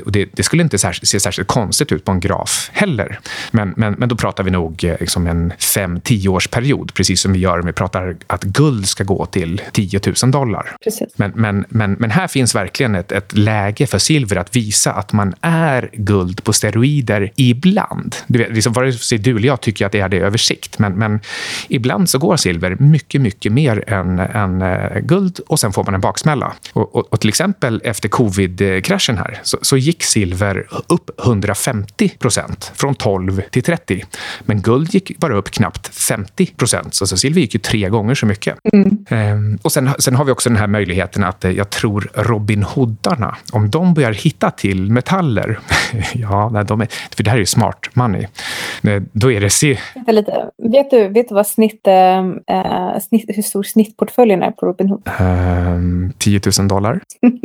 Och 0.05 0.11
det, 0.11 0.29
det 0.33 0.43
skulle 0.43 0.63
inte 0.63 0.77
se 0.77 1.19
särskilt 1.19 1.47
konstigt 1.47 1.91
ut 1.91 2.05
på 2.05 2.11
en 2.11 2.19
graf 2.19 2.69
heller. 2.73 3.19
Men, 3.51 3.73
men, 3.77 3.93
men 3.93 4.09
då 4.09 4.15
pratar 4.15 4.43
vi 4.43 4.51
nog 4.51 4.83
eh, 4.83 4.95
liksom 4.99 5.27
en 5.27 5.53
fem 5.73 5.99
tioårsperiod, 6.03 6.93
precis 6.93 7.21
som 7.21 7.33
vi 7.33 7.39
gör 7.39 7.59
om 7.59 7.65
vi 7.65 7.73
pratar 7.73 8.15
att 8.27 8.43
guld 8.43 8.87
ska 8.87 9.03
gå 9.03 9.25
till 9.25 9.61
10 9.71 9.99
000 10.23 10.31
dollar. 10.31 10.75
Men, 11.15 11.31
men, 11.35 11.65
men, 11.69 11.95
men 11.99 12.11
här 12.11 12.27
finns 12.27 12.55
verkligen 12.55 12.95
ett, 12.95 13.11
ett 13.11 13.37
läge 13.37 13.87
för 13.87 13.99
silver 13.99 14.35
att 14.35 14.55
visa 14.55 14.93
att 14.93 15.13
man 15.13 15.33
är 15.41 15.89
guld 15.93 16.43
på 16.43 16.53
steroider 16.53 17.31
ibland. 17.35 18.15
Du 18.27 18.39
vet, 18.39 18.53
liksom, 18.53 18.73
vare 18.73 18.93
sig 18.93 19.17
du 19.17 19.37
eller 19.37 19.47
jag 19.47 19.61
tycker 19.61 19.85
att 19.85 19.91
det 19.91 19.99
är 19.99 20.09
det 20.09 20.19
översikt, 20.19 20.79
men, 20.79 20.93
men 20.93 21.19
ibland 21.67 22.09
så 22.09 22.19
går 22.19 22.37
silver 22.37 22.75
mycket, 22.79 23.21
mycket 23.21 23.51
mer 23.51 23.93
än, 23.93 24.19
än 24.19 24.61
uh, 24.61 24.99
guld 24.99 25.39
och 25.47 25.59
sen 25.59 25.73
får 25.73 25.83
man 25.83 25.93
en 25.93 26.01
baksmälla. 26.01 26.53
Och, 26.73 26.95
och, 26.95 27.13
och 27.13 27.19
till 27.19 27.29
exempel 27.29 27.81
efter 27.83 28.09
covid-kraschen 28.09 29.17
här 29.17 29.39
så, 29.43 29.57
så, 29.61 29.77
gick 29.77 30.03
silver 30.03 30.67
upp 30.87 31.21
150 31.23 32.09
procent, 32.19 32.71
från 32.75 32.95
12 32.95 33.41
till 33.51 33.63
30. 33.63 34.05
Men 34.41 34.61
guld 34.61 34.93
gick 34.93 35.17
bara 35.17 35.35
upp 35.35 35.51
knappt 35.51 35.92
50 35.93 36.45
procent. 36.45 36.95
Så 36.95 37.07
silver 37.07 37.41
gick 37.41 37.53
ju 37.53 37.59
tre 37.59 37.89
gånger 37.89 38.15
så 38.15 38.25
mycket. 38.25 38.57
Mm. 38.73 39.05
Ehm, 39.09 39.59
och 39.61 39.71
sen, 39.71 39.89
sen 39.99 40.15
har 40.15 40.25
vi 40.25 40.31
också 40.31 40.49
den 40.49 40.57
här 40.57 40.67
möjligheten 40.67 41.23
att 41.23 41.45
eh, 41.45 41.51
jag 41.51 41.69
tror 41.69 42.11
Robin 42.13 42.63
Hoodarna, 42.63 43.37
om 43.51 43.69
de 43.69 43.93
börjar 43.93 44.13
hitta 44.13 44.51
till 44.51 44.91
metaller, 44.91 45.59
ja, 46.13 46.49
nej, 46.49 46.65
de 46.65 46.81
är, 46.81 46.87
för 47.15 47.23
det 47.23 47.29
här 47.29 47.37
är 47.37 47.39
ju 47.39 47.45
smart 47.45 47.89
money, 47.93 48.27
då 49.11 49.31
är 49.31 49.41
det... 49.41 49.49
Se... 49.49 49.79
Lite. 50.07 50.49
Vet, 50.71 50.91
du, 50.91 51.07
vet 51.07 51.29
du 51.29 51.35
vad 51.35 51.47
snitt, 51.47 51.87
äh, 51.87 52.99
snitt, 52.99 53.25
hur 53.27 53.43
stor 53.43 53.63
snittportföljen 53.63 54.43
är 54.43 54.51
på 54.51 54.65
Robinhood? 54.65 55.09
Ähm, 55.19 56.13
10 56.17 56.41
000 56.59 56.67
dollar. 56.67 56.99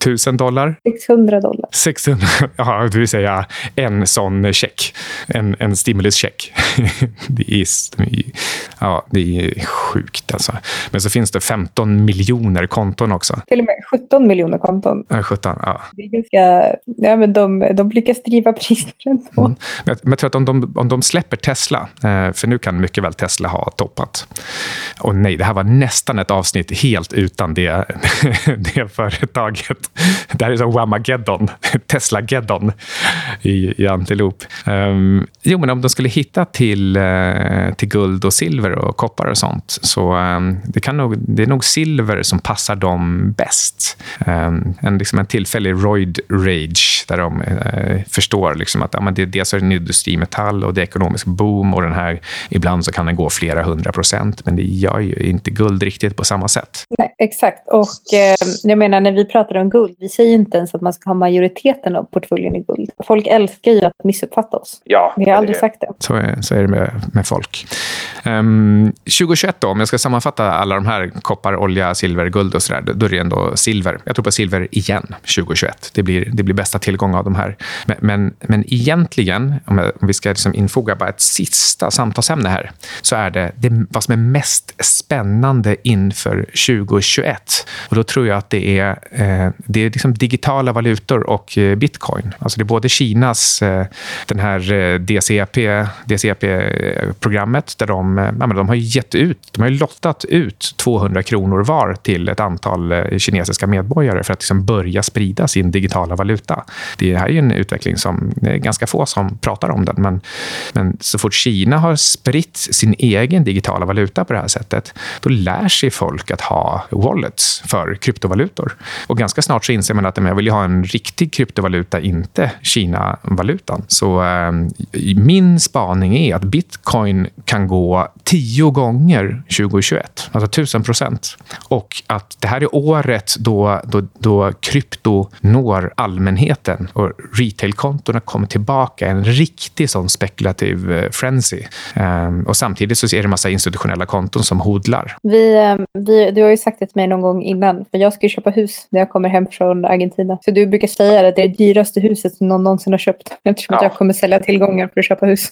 1000 0.00 0.36
dollar? 0.36 0.76
600 0.84 1.40
dollar. 1.40 1.68
600, 1.72 2.26
ja, 2.56 2.88
det 2.92 2.98
vill 2.98 3.08
säga 3.08 3.46
en 3.76 4.06
sån 4.06 4.52
check. 4.52 4.94
En, 5.28 5.56
en 5.58 5.76
stimuluscheck. 5.76 6.52
det, 7.28 7.52
är, 7.52 7.64
ja, 8.78 9.06
det 9.10 9.38
är 9.38 9.64
sjukt 9.66 10.32
alltså. 10.32 10.52
Men 10.90 11.00
så 11.00 11.10
finns 11.10 11.30
det 11.30 11.40
15 11.40 12.04
miljoner 12.04 12.66
konton 12.66 13.12
också. 13.12 13.40
Till 13.46 13.58
och 13.58 13.64
med 13.64 13.74
17 13.90 14.26
miljoner 14.26 14.58
konton. 14.58 15.04
Ja, 15.08 15.22
17, 15.22 15.58
ja. 15.62 15.80
Det 15.92 16.02
är 16.02 16.06
ganska, 16.06 16.76
ja, 16.84 17.16
men 17.16 17.32
de, 17.32 17.58
de 17.74 17.90
lyckas 17.90 18.22
driva 18.22 18.52
priserna 18.52 18.92
ändå. 19.06 19.44
Mm. 19.44 19.56
Men 19.84 20.10
jag 20.12 20.18
tror 20.18 20.28
att 20.28 20.34
om 20.34 20.44
de, 20.44 20.72
om 20.76 20.88
de 20.88 21.02
släpper 21.02 21.36
Tesla, 21.36 21.88
eh, 22.04 22.32
för 22.32 22.46
nu 22.46 22.58
kan 22.58 22.80
mycket 22.80 23.04
väl 23.04 23.14
Tesla 23.14 23.48
ha 23.48 23.70
toppat. 23.70 24.28
Och 25.00 25.14
nej, 25.14 25.36
det 25.36 25.44
här 25.44 25.54
var 25.54 25.64
nästan 25.64 26.18
ett 26.18 26.30
avsnitt 26.30 26.82
helt 26.82 27.12
utan 27.12 27.54
det, 27.54 27.70
det 28.74 28.92
företaget. 28.92 29.90
Det 30.32 30.44
här 30.44 30.52
är 30.52 30.56
som 30.56 30.72
Wamageddon, 30.72 31.48
Tesla-geddon 31.86 32.72
i, 33.42 33.82
i 33.82 33.86
Antilop. 33.86 34.44
Um, 34.66 35.26
jo, 35.42 35.58
men 35.58 35.70
om 35.70 35.80
de 35.80 35.88
skulle 35.88 36.08
hitta 36.08 36.44
till, 36.44 36.96
uh, 36.96 37.69
till 37.76 37.88
guld 37.88 38.24
och 38.24 38.32
silver 38.32 38.70
och 38.70 38.96
koppar 38.96 39.26
och 39.26 39.38
sånt, 39.38 39.78
så 39.82 40.16
um, 40.16 40.60
det, 40.64 40.80
kan 40.80 40.96
nog, 40.96 41.18
det 41.18 41.42
är 41.42 41.46
nog 41.46 41.64
silver 41.64 42.22
som 42.22 42.38
passar 42.38 42.76
dem 42.76 43.32
bäst. 43.36 44.02
Um, 44.26 44.74
en, 44.80 44.98
liksom 44.98 45.18
en 45.18 45.26
tillfällig 45.26 45.72
roid 45.72 46.20
rage 46.30 47.04
där 47.08 47.16
de 47.16 47.42
uh, 47.42 48.02
förstår 48.08 48.54
liksom 48.54 48.82
att 48.82 48.94
ja, 48.94 49.00
men 49.00 49.14
det, 49.14 49.26
dels 49.26 49.54
är 49.54 49.58
det 49.58 49.64
en 49.64 49.72
industrimetall 49.72 50.64
och 50.64 50.74
det 50.74 50.80
är 50.80 50.82
ekonomisk 50.82 51.26
boom 51.26 51.74
och 51.74 51.82
den 51.82 51.92
här, 51.92 52.20
ibland 52.48 52.84
så 52.84 52.92
kan 52.92 53.06
den 53.06 53.16
gå 53.16 53.30
flera 53.30 53.62
hundra 53.62 53.92
procent, 53.92 54.46
men 54.46 54.56
det 54.56 54.62
gör 54.62 54.98
ju 55.00 55.14
inte 55.14 55.50
guld 55.50 55.82
riktigt 55.82 56.16
på 56.16 56.24
samma 56.24 56.48
sätt. 56.48 56.84
Nej, 56.98 57.14
exakt. 57.18 57.68
Och 57.68 58.14
eh, 58.14 58.34
jag 58.62 58.78
menar, 58.78 59.00
när 59.00 59.12
vi 59.12 59.24
pratar 59.24 59.54
om 59.54 59.70
guld, 59.70 59.96
vi 59.98 60.08
säger 60.08 60.34
inte 60.34 60.56
ens 60.58 60.74
att 60.74 60.80
man 60.80 60.92
ska 60.92 61.10
ha 61.10 61.14
majoriteten 61.14 61.96
av 61.96 62.04
portföljen 62.04 62.56
i 62.56 62.60
guld. 62.60 62.90
Folk 63.06 63.26
älskar 63.26 63.72
ju 63.72 63.84
att 63.84 64.04
missuppfatta 64.04 64.56
oss. 64.56 64.80
Ja, 64.84 65.14
vi 65.16 65.30
har 65.30 65.36
aldrig 65.36 65.56
det. 65.56 65.60
sagt 65.60 65.80
det. 65.80 65.92
Så 65.98 66.14
är, 66.14 66.40
så 66.40 66.54
är 66.54 66.62
det 66.62 66.68
med, 66.68 66.90
med 67.12 67.26
folk. 67.26 67.49
Um, 68.24 68.32
ehm, 68.32 68.92
2021 69.04 69.56
då, 69.58 69.68
om 69.68 69.78
jag 69.78 69.88
ska 69.88 69.98
sammanfatta 69.98 70.52
alla 70.52 70.74
de 70.74 70.86
här 70.86 71.10
koppar, 71.22 71.56
olja, 71.56 71.94
silver, 71.94 72.26
guld 72.26 72.54
och 72.54 72.62
sådär, 72.62 72.82
då 72.94 73.06
är 73.06 73.10
det 73.10 73.18
ändå 73.18 73.56
silver. 73.56 73.98
Jag 74.04 74.16
tror 74.16 74.24
på 74.24 74.32
silver 74.32 74.68
igen 74.70 75.06
2021. 75.36 75.90
Det 75.94 76.02
blir, 76.02 76.30
det 76.32 76.42
blir 76.42 76.54
bästa 76.54 76.78
tillgång 76.78 77.14
av 77.14 77.24
de 77.24 77.34
här. 77.34 77.56
Men, 77.86 77.96
men, 78.00 78.34
men 78.40 78.64
egentligen, 78.74 79.54
om, 79.64 79.92
vi 80.00 80.14
ska 80.14 80.28
liksom 80.28 80.54
infoga 80.54 80.96
bara 80.96 81.08
ett 81.08 81.20
sista 81.20 81.90
samtalsämne 81.90 82.48
här, 82.48 82.70
så 83.02 83.16
är 83.16 83.30
det, 83.30 83.52
det 83.56 83.86
vad 83.90 84.04
som 84.04 84.12
är 84.12 84.16
mest 84.16 84.84
spännande 84.84 85.76
inför 85.82 86.44
2021. 86.66 87.66
Och 87.88 87.96
då 87.96 88.02
tror 88.02 88.26
jag 88.26 88.38
att 88.38 88.50
det 88.50 88.78
är, 88.78 88.90
eh, 89.10 89.52
det 89.56 89.80
är 89.80 89.90
liksom 89.90 90.14
digitala 90.14 90.72
valutor 90.72 91.30
och 91.30 91.58
eh, 91.58 91.76
bitcoin. 91.76 92.34
Alltså 92.38 92.58
det 92.58 92.62
är 92.62 92.64
både 92.64 92.88
Kinas 92.88 93.62
eh, 93.62 93.86
den 94.26 94.38
här 94.38 94.72
eh, 94.72 94.98
DCP, 94.98 95.86
DCP-programmet 96.04 97.39
där 97.78 97.86
de, 97.86 98.18
eh, 98.18 98.24
ja, 98.40 98.46
de 98.46 98.68
har 98.68 98.74
gett 98.74 99.14
ut, 99.14 99.38
de 99.52 99.62
har 99.62 99.70
lottat 99.70 100.24
ut 100.24 100.74
200 100.76 101.22
kronor 101.22 101.64
var 101.64 101.94
till 101.94 102.28
ett 102.28 102.40
antal 102.40 102.92
eh, 102.92 103.18
kinesiska 103.18 103.66
medborgare 103.66 104.22
för 104.22 104.32
att 104.32 104.40
liksom 104.40 104.64
börja 104.64 105.02
sprida 105.02 105.48
sin 105.48 105.70
digitala 105.70 106.16
valuta. 106.16 106.64
Det 106.98 107.16
här 107.16 107.28
är 107.28 107.38
en 107.38 107.52
utveckling 107.52 107.96
som 107.96 108.32
det 108.36 108.50
är 108.50 108.56
ganska 108.56 108.86
få 108.86 109.06
som 109.06 109.38
pratar 109.38 109.70
om 109.70 109.84
den, 109.84 109.96
men, 109.98 110.20
men 110.72 110.96
så 111.00 111.18
fort 111.18 111.34
Kina 111.34 111.78
har 111.78 111.96
spritt 111.96 112.56
sin 112.56 112.94
egen 112.98 113.44
digitala 113.44 113.86
valuta 113.86 114.24
på 114.24 114.32
det 114.32 114.38
här 114.38 114.48
sättet, 114.48 114.94
då 115.20 115.30
lär 115.30 115.68
sig 115.68 115.90
folk 115.90 116.30
att 116.30 116.40
ha 116.40 116.84
wallets 116.90 117.62
för 117.66 117.94
kryptovalutor. 117.94 118.76
Och 119.06 119.18
ganska 119.18 119.42
snart 119.42 119.64
så 119.64 119.72
inser 119.72 119.94
man 119.94 120.06
att 120.06 120.16
jag 120.16 120.34
vill 120.34 120.50
ha 120.50 120.64
en 120.64 120.84
riktig 120.84 121.32
kryptovaluta, 121.32 122.00
inte 122.00 122.50
Kina-valutan. 122.62 123.82
Så 123.88 124.24
eh, 124.24 124.52
min 125.16 125.60
spaning 125.60 126.16
är 126.16 126.34
att 126.34 126.44
bitcoin 126.44 127.26
kan 127.44 127.68
gå 127.68 128.08
tio 128.24 128.70
gånger 128.70 129.42
2021, 129.58 130.30
alltså 130.32 130.48
tusen 130.48 130.82
procent. 130.82 131.36
Och 131.68 132.02
att 132.06 132.36
det 132.40 132.48
här 132.48 132.60
är 132.60 132.74
året 132.74 133.34
då, 133.38 133.80
då, 133.84 134.02
då 134.18 134.52
krypto 134.60 135.28
når 135.40 135.92
allmänheten 135.94 136.88
och 136.92 137.12
retailkontona 137.38 138.20
kommer 138.20 138.46
tillbaka. 138.46 139.06
En 139.06 139.24
riktig 139.24 139.90
sån 139.90 140.08
spekulativ 140.08 140.92
eh, 140.92 141.10
frenzy. 141.10 141.62
Um, 141.96 142.42
och 142.46 142.56
samtidigt 142.56 142.98
så 142.98 143.06
är 143.06 143.20
det 143.20 143.26
en 143.26 143.30
massa 143.30 143.50
institutionella 143.50 144.06
konton 144.06 144.42
som 144.42 144.60
hodlar. 144.60 145.16
Vi, 145.22 145.56
eh, 145.56 145.76
vi, 145.92 146.30
du 146.30 146.42
har 146.42 146.50
ju 146.50 146.56
sagt 146.56 146.78
det 146.80 146.86
till 146.86 146.96
mig 146.96 147.06
någon 147.06 147.20
gång 147.20 147.42
innan, 147.42 147.84
för 147.90 147.98
jag 147.98 148.12
ska 148.12 148.26
ju 148.26 148.30
köpa 148.30 148.50
hus 148.50 148.86
när 148.90 149.00
jag 149.00 149.10
kommer 149.10 149.28
hem 149.28 149.46
från 149.50 149.84
Argentina. 149.84 150.38
Så 150.44 150.50
du 150.50 150.66
brukar 150.66 150.88
säga 150.88 151.28
att 151.28 151.36
det 151.36 151.42
är 151.42 151.48
det 151.48 151.54
dyraste 151.54 152.00
huset 152.00 152.34
som 152.34 152.48
någon 152.48 152.64
någonsin 152.64 152.92
har 152.92 152.98
köpt. 152.98 153.32
Eftersom 153.44 153.76
ja. 153.80 153.82
jag 153.82 153.94
kommer 153.94 154.12
sälja 154.12 154.40
tillgångar 154.40 154.90
för 154.94 155.00
att 155.00 155.06
köpa 155.06 155.26
hus. 155.26 155.48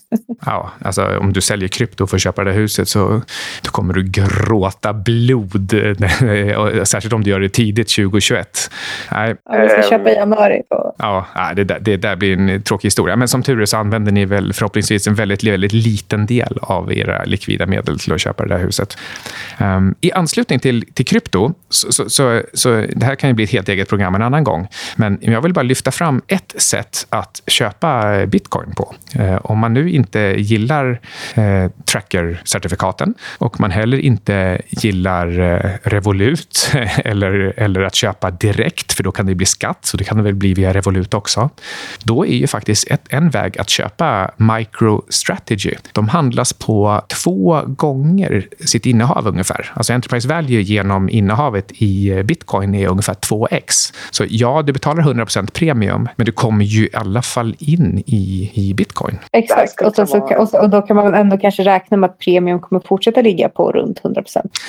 Ja, 0.46 0.70
alltså 0.82 1.18
om 1.18 1.32
du 1.32 1.40
säljer 1.40 1.67
krypto 1.68 2.06
för 2.06 2.16
att 2.16 2.22
köpa 2.22 2.44
det 2.44 2.52
huset 2.52 2.88
så 2.88 3.22
då 3.62 3.70
kommer 3.70 3.94
du 3.94 4.02
gråta 4.02 4.92
blod. 4.92 5.74
Särskilt 6.84 7.12
om 7.12 7.24
du 7.24 7.30
gör 7.30 7.40
det 7.40 7.48
tidigt 7.48 7.88
2021. 7.96 8.70
Nej. 9.12 9.36
Ja, 9.44 9.62
vi 9.62 9.68
ska 9.68 9.90
köpa 9.90 10.10
i 10.10 10.14
januari. 10.14 10.62
På. 10.68 10.94
Ja, 10.98 11.26
det, 11.56 11.64
där, 11.64 11.78
det 11.80 11.96
där 11.96 12.16
blir 12.16 12.38
en 12.38 12.62
tråkig 12.62 12.86
historia. 12.86 13.16
Men 13.16 13.28
som 13.28 13.42
tur 13.42 13.60
är 13.60 13.66
så 13.66 13.76
använder 13.76 14.12
ni 14.12 14.24
väl 14.24 14.52
förhoppningsvis 14.52 15.06
en 15.06 15.14
väldigt, 15.14 15.44
väldigt 15.44 15.72
liten 15.72 16.26
del 16.26 16.58
av 16.62 16.92
era 16.92 17.24
likvida 17.24 17.66
medel 17.66 17.98
till 17.98 18.12
att 18.12 18.20
köpa 18.20 18.42
det 18.42 18.54
där 18.54 18.58
huset. 18.58 18.98
Um, 19.60 19.94
I 20.00 20.12
anslutning 20.12 20.58
till, 20.58 20.84
till 20.94 21.06
krypto, 21.06 21.54
så, 21.68 21.92
så, 21.92 22.10
så, 22.10 22.42
så, 22.54 22.84
det 22.96 23.06
här 23.06 23.14
kan 23.14 23.30
ju 23.30 23.34
bli 23.34 23.44
ett 23.44 23.50
helt 23.50 23.68
eget 23.68 23.88
program 23.88 24.14
en 24.14 24.22
annan 24.22 24.44
gång, 24.44 24.68
men 24.96 25.18
jag 25.20 25.40
vill 25.40 25.52
bara 25.52 25.62
lyfta 25.62 25.90
fram 25.90 26.22
ett 26.26 26.54
sätt 26.56 27.06
att 27.10 27.42
köpa 27.46 28.26
bitcoin 28.26 28.74
på. 28.74 28.94
Uh, 29.18 29.38
om 29.42 29.58
man 29.58 29.74
nu 29.74 29.90
inte 29.90 30.20
gillar 30.20 31.00
uh, 31.38 31.57
tracker-certifikaten 31.84 33.14
och 33.38 33.60
man 33.60 33.70
heller 33.70 33.98
inte 33.98 34.60
gillar 34.68 35.40
eh, 35.40 35.70
Revolut 35.82 36.70
eller, 37.04 37.52
eller 37.56 37.80
att 37.80 37.94
köpa 37.94 38.30
direkt, 38.30 38.92
för 38.92 39.02
då 39.02 39.12
kan 39.12 39.26
det 39.26 39.34
bli 39.34 39.46
skatt, 39.46 39.78
så 39.84 39.96
det 39.96 40.04
kan 40.04 40.16
det 40.16 40.22
väl 40.22 40.34
bli 40.34 40.54
via 40.54 40.72
Revolut 40.72 41.14
också. 41.14 41.50
Då 42.04 42.26
är 42.26 42.36
ju 42.36 42.46
faktiskt 42.46 42.90
ett, 42.90 43.02
en 43.08 43.30
väg 43.30 43.58
att 43.58 43.70
köpa 43.70 44.30
MicroStrategy. 44.36 45.74
De 45.92 46.08
handlas 46.08 46.52
på 46.52 47.02
två 47.22 47.62
gånger 47.66 48.48
sitt 48.60 48.86
innehav 48.86 49.26
ungefär. 49.26 49.72
Alltså 49.74 49.92
enterprise 49.92 50.28
value 50.28 50.60
genom 50.60 51.08
innehavet 51.08 51.72
i 51.82 52.22
bitcoin 52.22 52.74
är 52.74 52.88
ungefär 52.88 53.14
2x. 53.14 53.94
Så 54.10 54.24
ja, 54.28 54.62
du 54.62 54.72
betalar 54.72 55.02
100% 55.02 55.50
premium, 55.52 56.08
men 56.16 56.26
du 56.26 56.32
kommer 56.32 56.64
ju 56.64 56.84
i 56.84 56.90
alla 56.92 57.22
fall 57.22 57.56
in 57.58 58.02
i, 58.06 58.50
i 58.54 58.74
bitcoin. 58.74 59.18
Exakt, 59.32 59.80
och, 59.82 59.94
så, 59.94 60.06
så, 60.06 60.58
och, 60.60 60.70
då 60.70 60.82
kan 60.82 60.96
man 60.96 61.14
ändå 61.14 61.38
kanske 61.48 61.64
räkna 61.64 61.96
med 61.96 62.10
att 62.10 62.18
premium 62.18 62.60
kommer 62.60 62.82
fortsätta 62.88 63.22
ligga 63.22 63.48
på 63.48 63.72
runt 63.72 64.00
100% 64.02 64.24